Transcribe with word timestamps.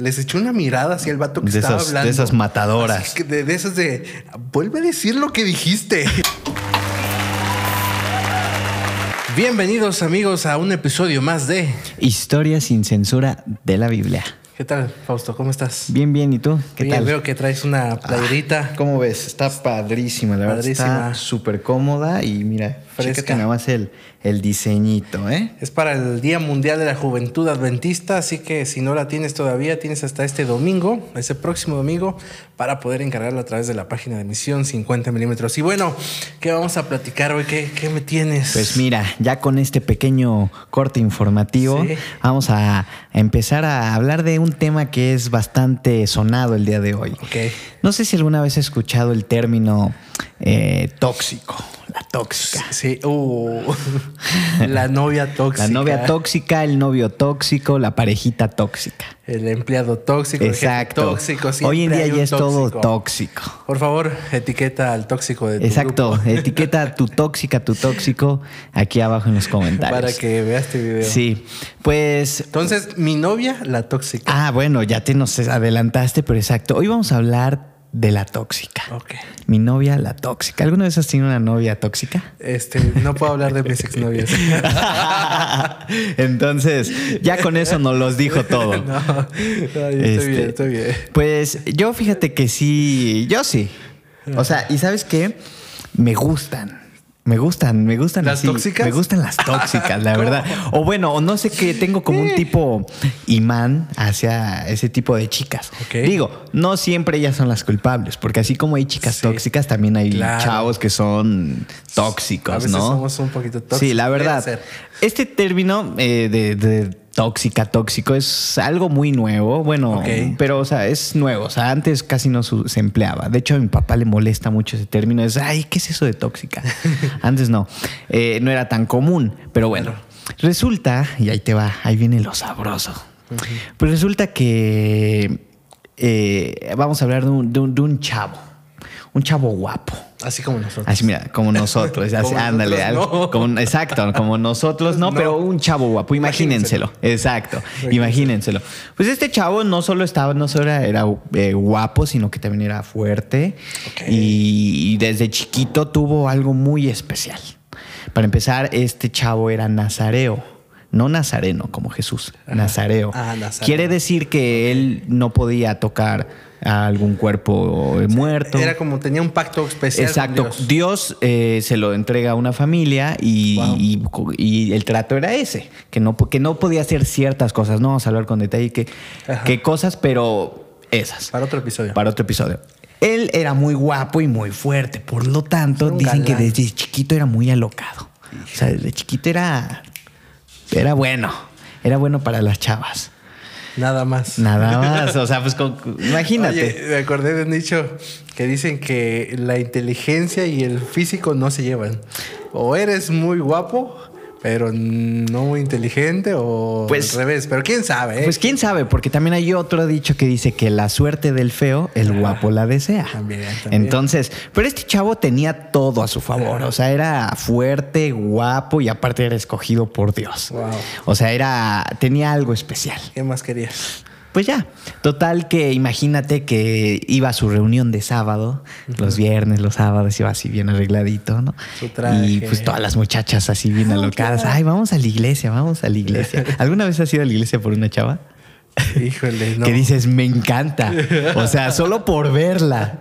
les 0.00 0.18
echó 0.18 0.38
una 0.38 0.52
mirada 0.52 0.96
hacia 0.96 1.12
el 1.12 1.18
vato 1.18 1.42
que 1.42 1.50
De 1.50 1.58
estaba 1.58 1.76
esas, 1.76 1.88
hablando. 1.88 2.06
de 2.06 2.10
esas 2.10 2.32
matadoras. 2.32 3.14
Que 3.14 3.24
de, 3.24 3.44
de 3.44 3.54
esas 3.54 3.76
de, 3.76 4.04
vuelve 4.52 4.80
a 4.80 4.82
decir 4.82 5.14
lo 5.14 5.32
que 5.32 5.44
dijiste. 5.44 6.06
Bienvenidos 9.36 10.02
amigos 10.02 10.44
a 10.46 10.56
un 10.56 10.72
episodio 10.72 11.22
más 11.22 11.46
de... 11.46 11.72
Historia 11.98 12.60
sin 12.60 12.84
censura 12.84 13.44
de 13.64 13.78
la 13.78 13.88
Biblia. 13.88 14.24
¿Qué 14.56 14.64
tal, 14.64 14.92
Fausto? 15.06 15.34
¿Cómo 15.36 15.50
estás? 15.50 15.86
Bien, 15.88 16.12
bien. 16.12 16.32
¿Y 16.34 16.38
tú? 16.38 16.58
¿Qué 16.74 16.84
Bien, 16.84 16.96
tal? 16.96 17.04
Veo 17.06 17.22
que 17.22 17.34
traes 17.34 17.64
una 17.64 17.98
playerita. 17.98 18.72
¿Cómo 18.76 18.98
ves? 18.98 19.26
Está 19.26 19.48
padrísima, 19.48 20.34
la 20.36 20.40
verdad. 20.46 20.56
Padrísima. 20.56 20.86
Está 20.88 21.14
súper 21.14 21.62
cómoda 21.62 22.22
y 22.22 22.44
mira, 22.44 22.80
Fresca. 23.02 23.14
fresca. 23.22 23.34
nada 23.36 23.48
más 23.48 23.68
el, 23.68 23.90
el 24.22 24.40
diseñito, 24.42 25.28
¿eh? 25.30 25.52
Es 25.60 25.70
para 25.70 25.92
el 25.92 26.20
Día 26.20 26.38
Mundial 26.38 26.78
de 26.78 26.84
la 26.84 26.94
Juventud 26.94 27.48
Adventista, 27.48 28.18
así 28.18 28.38
que 28.38 28.66
si 28.66 28.80
no 28.80 28.94
la 28.94 29.08
tienes 29.08 29.34
todavía, 29.34 29.78
tienes 29.80 30.04
hasta 30.04 30.24
este 30.24 30.44
domingo, 30.44 31.08
ese 31.14 31.34
próximo 31.34 31.76
domingo, 31.76 32.16
para 32.56 32.80
poder 32.80 33.02
encargarla 33.02 33.40
a 33.40 33.44
través 33.44 33.66
de 33.66 33.74
la 33.74 33.88
página 33.88 34.18
de 34.18 34.24
Misión 34.24 34.64
50 34.64 35.12
milímetros. 35.12 35.56
Y 35.58 35.62
bueno, 35.62 35.94
¿qué 36.40 36.52
vamos 36.52 36.76
a 36.76 36.88
platicar 36.88 37.32
hoy? 37.32 37.44
¿Qué, 37.44 37.70
qué 37.74 37.88
me 37.88 38.00
tienes? 38.00 38.52
Pues 38.52 38.76
mira, 38.76 39.04
ya 39.18 39.40
con 39.40 39.58
este 39.58 39.80
pequeño 39.80 40.50
corte 40.70 41.00
informativo, 41.00 41.82
Sí. 41.86 41.94
vamos 42.22 42.50
a 42.50 42.86
empezar 43.12 43.64
a 43.64 43.94
hablar 43.94 44.22
de 44.22 44.38
un 44.38 44.52
tema 44.52 44.90
que 44.90 45.14
es 45.14 45.30
bastante 45.30 46.06
sonado 46.06 46.54
el 46.54 46.66
día 46.66 46.80
de 46.80 46.94
hoy. 46.94 47.12
Ok. 47.22 47.36
No 47.82 47.92
sé 47.92 48.04
si 48.04 48.16
alguna 48.16 48.42
vez 48.42 48.54
has 48.58 48.66
escuchado 48.66 49.12
el 49.12 49.24
término 49.24 49.94
eh, 50.40 50.90
tóxico, 50.98 51.56
la 52.00 52.08
tóxica. 52.08 52.64
Sí, 52.70 52.98
uh, 53.04 53.60
la 54.68 54.88
novia 54.88 55.34
tóxica. 55.34 55.66
La 55.66 55.72
novia 55.72 56.04
tóxica, 56.06 56.64
el 56.64 56.78
novio 56.78 57.10
tóxico, 57.10 57.78
la 57.78 57.94
parejita 57.94 58.48
tóxica. 58.48 59.04
El 59.26 59.46
empleado 59.48 59.98
tóxico, 59.98 60.44
el 60.44 60.50
Exacto. 60.50 61.02
tóxico. 61.10 61.52
siempre 61.52 61.68
Hoy 61.68 61.84
en 61.84 61.92
día 61.92 62.06
ya 62.08 62.22
es 62.22 62.30
todo 62.30 62.62
tóxico. 62.70 62.80
tóxico. 62.80 63.42
Por 63.66 63.78
favor, 63.78 64.12
etiqueta 64.32 64.92
al 64.92 65.06
tóxico 65.06 65.46
de 65.48 65.60
tu 65.60 65.66
Exacto. 65.66 66.12
grupo 66.12 66.28
Etiqueta 66.30 66.94
tu 66.94 67.06
tóxica, 67.06 67.64
tu 67.64 67.74
tóxico 67.74 68.40
aquí 68.72 69.00
abajo 69.00 69.28
en 69.28 69.34
los 69.36 69.48
comentarios. 69.48 70.00
para 70.00 70.12
que 70.12 70.42
veas 70.42 70.66
este 70.66 70.82
video. 70.82 71.02
Sí. 71.04 71.44
Pues. 71.82 72.40
Entonces, 72.40 72.96
mi 72.96 73.14
novia, 73.14 73.58
la 73.64 73.88
tóxica. 73.88 74.24
Ah, 74.26 74.50
bueno, 74.50 74.82
ya 74.82 75.04
te 75.04 75.14
nos 75.14 75.38
adelantaste, 75.38 76.22
pero 76.22 76.38
exacto. 76.38 76.76
Hoy 76.76 76.88
vamos 76.88 77.12
a 77.12 77.16
hablar 77.16 77.79
de 77.92 78.12
la 78.12 78.24
tóxica. 78.24 78.82
Ok. 78.92 79.14
Mi 79.46 79.58
novia, 79.58 79.98
la 79.98 80.14
tóxica. 80.14 80.62
¿Alguna 80.64 80.84
vez 80.84 80.96
has 80.98 81.06
tenido 81.08 81.28
una 81.28 81.40
novia 81.40 81.80
tóxica? 81.80 82.22
Este, 82.38 82.80
no 83.02 83.14
puedo 83.14 83.32
hablar 83.32 83.52
de 83.52 83.62
mis 83.64 83.80
exnovias. 83.80 84.30
Entonces, 86.16 86.92
ya 87.22 87.38
con 87.38 87.56
eso 87.56 87.78
nos 87.78 87.96
los 87.96 88.16
dijo 88.16 88.44
todo. 88.44 88.70
No, 88.90 89.00
no, 89.00 89.28
yo 89.30 89.64
estoy 89.64 90.04
Este, 90.04 90.26
bien, 90.28 90.48
estoy 90.48 90.68
bien. 90.68 90.96
Pues 91.12 91.58
yo 91.66 91.92
fíjate 91.92 92.32
que 92.32 92.48
sí, 92.48 93.26
yo 93.28 93.44
sí. 93.44 93.68
O 94.36 94.44
sea, 94.44 94.66
¿y 94.68 94.78
sabes 94.78 95.04
qué? 95.04 95.36
Me 95.96 96.14
gustan. 96.14 96.79
Me 97.22 97.36
gustan, 97.36 97.84
me 97.84 97.96
gustan 97.98 98.24
¿Las 98.24 98.38
así. 98.38 98.46
tóxicas? 98.48 98.86
Me 98.86 98.92
gustan 98.92 99.20
las 99.20 99.36
tóxicas, 99.36 100.02
la 100.02 100.16
verdad. 100.16 100.42
O 100.72 100.84
bueno, 100.84 101.12
o 101.12 101.20
no 101.20 101.36
sé 101.36 101.50
qué, 101.50 101.74
tengo 101.74 102.02
como 102.02 102.20
un 102.22 102.34
tipo 102.34 102.86
imán 103.26 103.88
hacia 103.96 104.66
ese 104.68 104.88
tipo 104.88 105.14
de 105.16 105.28
chicas. 105.28 105.70
Digo, 105.92 106.44
no 106.52 106.76
siempre 106.78 107.18
ellas 107.18 107.36
son 107.36 107.48
las 107.48 107.62
culpables, 107.62 108.16
porque 108.16 108.40
así 108.40 108.56
como 108.56 108.76
hay 108.76 108.86
chicas 108.86 109.16
Sí. 109.16 109.22
tóxicas, 109.22 109.66
también 109.66 109.96
hay 109.98 110.10
Claro. 110.10 110.42
chavos 110.42 110.78
que 110.78 110.88
son 110.88 111.66
tóxicos, 111.94 112.54
A 112.54 112.56
veces 112.56 112.70
¿no? 112.72 112.78
somos 112.78 113.18
un 113.18 113.28
poquito 113.28 113.60
tóxicos. 113.60 113.78
Sí, 113.80 113.92
la 113.94 114.08
verdad. 114.08 114.58
Este 115.02 115.26
término 115.26 115.94
eh, 115.98 116.28
de, 116.30 116.56
de 116.56 116.96
tóxica, 117.14 117.66
tóxico, 117.66 118.14
es 118.14 118.56
algo 118.58 118.88
muy 118.88 119.12
nuevo. 119.12 119.62
Bueno, 119.64 120.02
pero, 120.38 120.58
o 120.58 120.64
sea, 120.64 120.86
es 120.86 121.14
nuevo. 121.16 121.44
O 121.46 121.50
sea, 121.50 121.70
antes 121.70 122.02
casi 122.02 122.28
no 122.28 122.42
se 122.42 122.80
empleaba. 122.80 123.28
De 123.28 123.38
hecho, 123.38 123.54
a 123.54 123.58
mi 123.58 123.68
papá 123.68 123.96
le 123.96 124.04
molesta 124.04 124.50
mucho 124.50 124.76
ese 124.76 124.86
término. 124.86 125.22
Es, 125.22 125.36
ay, 125.36 125.64
¿qué 125.64 125.78
es 125.78 125.90
eso 125.90 126.04
de 126.06 126.12
tóxica? 126.14 126.62
antes 127.22 127.48
no. 127.50 127.66
Eh, 128.08 128.38
no 128.42 128.50
era 128.50 128.68
tan 128.68 128.86
común. 128.86 129.34
Pero 129.52 129.68
bueno, 129.68 129.92
resulta, 130.38 131.06
y 131.18 131.28
ahí 131.30 131.40
te 131.40 131.54
va, 131.54 131.72
ahí 131.82 131.96
viene 131.96 132.20
lo 132.20 132.34
sabroso. 132.34 132.92
Pues 133.76 133.90
resulta 133.90 134.28
que 134.28 135.46
eh, 135.96 136.74
vamos 136.76 137.00
a 137.00 137.04
hablar 137.04 137.24
de 137.24 137.30
un, 137.30 137.52
de 137.52 137.60
un- 137.60 137.74
de 137.74 137.82
un 137.82 138.00
chavo. 138.00 138.36
Un 139.12 139.22
chavo 139.22 139.50
guapo. 139.50 139.92
Así 140.22 140.42
como 140.42 140.58
nosotros. 140.58 140.86
Así, 140.88 141.04
mira, 141.04 141.28
como 141.32 141.52
nosotros. 141.52 142.12
así, 142.12 142.22
Como 142.22 142.38
ándale. 142.38 142.76
nosotros, 142.76 143.06
algo- 143.06 143.20
no. 143.20 143.30
como- 143.30 143.58
exacto, 143.60 144.12
como 144.14 144.38
nosotros 144.38 144.96
no, 144.98 145.10
No. 145.10 145.16
pero 145.16 145.36
un 145.36 145.58
chavo 145.58 145.88
guapo. 145.88 146.14
Imagínenselo. 146.14 146.92
Exacto. 147.02 147.62
Imagínenselo. 147.90 148.60
Pues 148.96 149.08
este 149.08 149.30
chavo 149.30 149.64
no 149.64 149.82
solo 149.82 150.04
estaba, 150.04 150.34
no 150.34 150.48
solo 150.48 150.64
era, 150.64 150.84
era, 150.86 151.04
eh, 151.34 151.52
guapo, 151.52 152.06
sino 152.06 152.30
que 152.30 152.38
también 152.38 152.62
era 152.62 152.82
fuerte. 152.82 153.56
Y, 154.08 154.92
y 154.94 154.96
desde 154.98 155.30
chiquito 155.30 155.88
tuvo 155.88 156.28
algo 156.28 156.54
muy 156.54 156.88
especial. 156.88 157.40
Para 158.12 158.24
empezar, 158.24 158.70
este 158.72 159.10
chavo 159.10 159.50
era 159.50 159.68
nazareo. 159.68 160.42
No 160.92 161.08
nazareno 161.08 161.68
como 161.70 161.88
Jesús, 161.90 162.34
nazareo. 162.48 163.12
Ah, 163.14 163.36
nazareo. 163.38 163.64
Quiere 163.64 163.86
decir 163.86 164.28
que 164.28 164.72
él 164.72 165.04
no 165.06 165.32
podía 165.32 165.78
tocar 165.78 166.26
a 166.62 166.86
algún 166.86 167.16
cuerpo 167.16 167.98
muerto. 168.08 168.58
Era 168.58 168.76
como 168.76 168.98
tenía 168.98 169.22
un 169.22 169.30
pacto 169.30 169.66
especial. 169.66 170.04
con 170.06 170.08
Exacto. 170.10 170.42
Dios. 170.42 170.68
Dios, 170.68 171.16
eh, 171.20 171.60
se 171.62 171.76
lo 171.76 171.94
entrega 171.94 172.32
a 172.32 172.34
una 172.34 172.52
familia 172.52 173.16
y, 173.20 173.56
Wow. 173.56 173.76
y- 173.78 174.02
y 174.36 174.72
el 174.72 174.84
trato 174.84 175.16
era 175.16 175.34
ese, 175.34 175.70
que 175.90 176.00
no, 176.00 176.16
que 176.16 176.40
no 176.40 176.58
podía 176.58 176.80
hacer 176.82 177.04
ciertas 177.04 177.52
cosas. 177.52 177.80
No 177.80 177.88
vamos 177.88 178.06
a 178.06 178.10
hablar 178.10 178.26
con 178.26 178.38
detalle 178.38 178.70
qué 178.72 179.62
cosas, 179.62 179.96
pero 179.96 180.78
esas. 180.90 181.30
Para 181.30 181.44
otro 181.46 181.58
episodio. 181.60 181.94
Para 181.94 182.10
otro 182.10 182.24
episodio. 182.24 182.60
Él 183.00 183.30
era 183.32 183.54
muy 183.54 183.72
guapo 183.72 184.20
y 184.20 184.28
muy 184.28 184.50
fuerte, 184.50 185.00
por 185.00 185.26
lo 185.26 185.42
tanto, 185.42 185.88
dicen 185.90 186.22
que 186.24 186.34
desde 186.36 186.70
chiquito 186.70 187.14
era 187.14 187.24
muy 187.24 187.50
alocado. 187.50 188.08
O 188.44 188.46
sea, 188.56 188.68
desde 188.68 188.92
chiquito 188.92 189.30
era, 189.30 189.82
era 190.70 190.92
bueno. 190.94 191.32
Era 191.82 191.96
bueno 191.96 192.20
para 192.20 192.42
las 192.42 192.58
chavas. 192.60 193.10
Nada 193.80 194.04
más. 194.04 194.38
Nada 194.38 194.78
más. 194.80 195.16
O 195.16 195.26
sea, 195.26 195.40
pues 195.42 195.54
con- 195.54 195.76
imagínate. 195.98 196.62
Oye, 196.62 196.86
me 196.88 196.96
acordé 196.96 197.34
de 197.34 197.42
un 197.44 197.50
dicho 197.50 197.86
que 198.36 198.46
dicen 198.46 198.78
que 198.78 199.34
la 199.38 199.58
inteligencia 199.58 200.46
y 200.46 200.62
el 200.62 200.78
físico 200.78 201.34
no 201.34 201.50
se 201.50 201.62
llevan. 201.62 202.00
O 202.52 202.76
eres 202.76 203.10
muy 203.10 203.38
guapo, 203.38 203.96
pero 204.42 204.72
no 204.72 205.44
muy 205.44 205.60
inteligente, 205.60 206.32
o 206.34 206.86
Pues- 206.88 207.12
al 207.12 207.18
revés. 207.26 207.46
Pero 207.46 207.62
quién 207.62 207.84
sabe, 207.84 208.20
¿eh? 208.20 208.24
Pues 208.24 208.38
quién 208.38 208.56
sabe, 208.58 208.84
porque 208.86 209.10
también 209.10 209.34
hay 209.34 209.52
otro 209.52 209.86
dicho 209.86 210.16
que 210.16 210.26
dice 210.26 210.52
que 210.52 210.70
la 210.70 210.88
suerte 210.88 211.32
del 211.32 211.50
feo, 211.52 211.90
el 211.94 212.18
guapo 212.18 212.50
la 212.50 212.66
desea. 212.66 213.06
También, 213.12 213.42
también. 213.62 213.82
Entonces, 213.82 214.32
pero 214.52 214.66
este 214.66 214.84
chavo 214.84 215.16
tenía 215.16 215.70
todo 215.70 216.02
a 216.02 216.08
su 216.08 216.20
favor. 216.20 216.62
O 216.62 216.72
sea, 216.72 216.90
era 216.90 217.34
fuerte, 217.36 218.12
guapo 218.12 218.80
y 218.80 218.88
aparte 218.88 219.26
era 219.26 219.36
escogido 219.36 219.92
por 219.92 220.14
Dios. 220.14 220.50
Wow. 220.50 220.70
O 221.04 221.14
sea, 221.14 221.32
era, 221.32 221.84
tenía 221.98 222.32
algo 222.32 222.52
especial. 222.54 223.00
¿Qué 223.14 223.22
más 223.22 223.42
querías? 223.42 224.04
Pues 224.32 224.46
ya, 224.46 224.66
total 225.02 225.48
que 225.48 225.72
imagínate 225.72 226.44
que 226.44 227.00
iba 227.08 227.28
a 227.28 227.32
su 227.32 227.48
reunión 227.48 227.90
de 227.90 228.00
sábado, 228.00 228.62
los 228.96 229.16
viernes, 229.16 229.60
los 229.60 229.74
sábados, 229.74 230.18
iba 230.20 230.30
así 230.30 230.48
bien 230.48 230.68
arregladito, 230.68 231.42
¿no? 231.42 231.54
Su 231.80 231.88
traje. 231.88 232.26
Y 232.26 232.40
pues 232.40 232.62
todas 232.62 232.80
las 232.80 232.96
muchachas 232.96 233.50
así 233.50 233.72
bien 233.72 233.90
alocadas, 233.90 234.44
ay, 234.44 234.62
vamos 234.62 234.92
a 234.92 234.98
la 234.98 235.06
iglesia, 235.06 235.50
vamos 235.50 235.82
a 235.82 235.88
la 235.88 235.98
iglesia. 235.98 236.44
¿Alguna 236.58 236.84
vez 236.84 237.00
has 237.00 237.12
ido 237.12 237.24
a 237.24 237.26
la 237.26 237.32
iglesia 237.32 237.60
por 237.60 237.72
una 237.72 237.90
chava? 237.90 238.20
Híjole, 239.00 239.56
no. 239.58 239.66
Que 239.66 239.72
dices, 239.72 240.06
me 240.06 240.24
encanta. 240.24 240.92
O 241.34 241.48
sea, 241.48 241.70
solo 241.72 242.04
por 242.04 242.32
verla. 242.32 243.00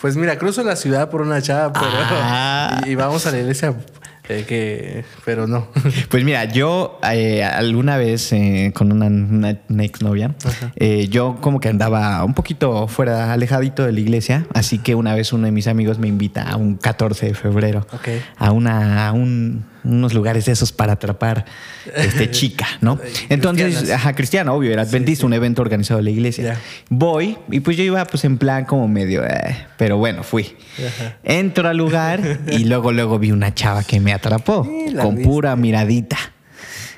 Pues 0.00 0.16
mira, 0.16 0.38
cruzo 0.38 0.62
la 0.62 0.76
ciudad 0.76 1.10
por 1.10 1.22
una 1.22 1.42
chava, 1.42 1.72
pero. 1.72 1.86
Ah. 1.90 2.82
Y, 2.86 2.90
y 2.90 2.94
vamos 2.94 3.26
a 3.26 3.32
la 3.32 3.38
iglesia, 3.38 3.74
eh, 4.28 4.44
que. 4.46 5.04
Pero 5.24 5.46
no. 5.46 5.68
Pues 6.08 6.24
mira, 6.24 6.44
yo 6.46 6.98
eh, 7.12 7.42
alguna 7.44 7.96
vez 7.96 8.32
eh, 8.32 8.72
con 8.74 8.92
una, 8.92 9.06
una, 9.06 9.58
una 9.68 9.84
exnovia, 9.84 10.34
eh, 10.76 11.08
yo 11.08 11.36
como 11.40 11.60
que 11.60 11.68
andaba 11.68 12.24
un 12.24 12.34
poquito 12.34 12.88
fuera, 12.88 13.32
alejadito 13.32 13.84
de 13.84 13.92
la 13.92 14.00
iglesia, 14.00 14.46
así 14.54 14.78
que 14.78 14.94
una 14.94 15.14
vez 15.14 15.32
uno 15.32 15.44
de 15.46 15.52
mis 15.52 15.66
amigos 15.66 15.98
me 15.98 16.08
invita 16.08 16.42
a 16.42 16.56
un 16.56 16.76
14 16.76 17.26
de 17.26 17.34
febrero 17.34 17.86
a, 18.38 18.52
una, 18.52 19.06
a 19.08 19.12
un- 19.12 19.64
unos 19.88 20.14
lugares 20.14 20.44
de 20.44 20.52
esos 20.52 20.72
para 20.72 20.92
atrapar 20.94 21.44
este, 21.94 22.30
chica, 22.32 22.66
¿no? 22.80 22.98
Entonces, 23.28 23.90
ajá, 23.90 24.14
cristiano, 24.14 24.54
obvio, 24.54 24.72
era 24.72 24.82
adventista, 24.82 25.26
un 25.26 25.32
evento 25.32 25.62
organizado 25.62 25.98
de 25.98 26.04
la 26.04 26.10
iglesia. 26.10 26.58
Voy 26.88 27.36
y 27.50 27.60
pues 27.60 27.76
yo 27.76 27.82
iba 27.82 28.04
pues 28.04 28.24
en 28.24 28.38
plan 28.38 28.64
como 28.64 28.86
medio, 28.88 29.24
eh, 29.24 29.66
pero 29.76 29.96
bueno, 29.96 30.22
fui. 30.22 30.56
Ajá. 30.76 31.16
Entro 31.24 31.68
al 31.68 31.76
lugar 31.76 32.40
y 32.50 32.64
luego, 32.64 32.92
luego 32.92 33.18
vi 33.18 33.32
una 33.32 33.54
chava 33.54 33.82
que 33.82 34.00
me 34.00 34.12
atrapó 34.12 34.64
Sí, 34.64 34.94
con 34.94 35.22
pura 35.22 35.56
miradita. 35.56 36.18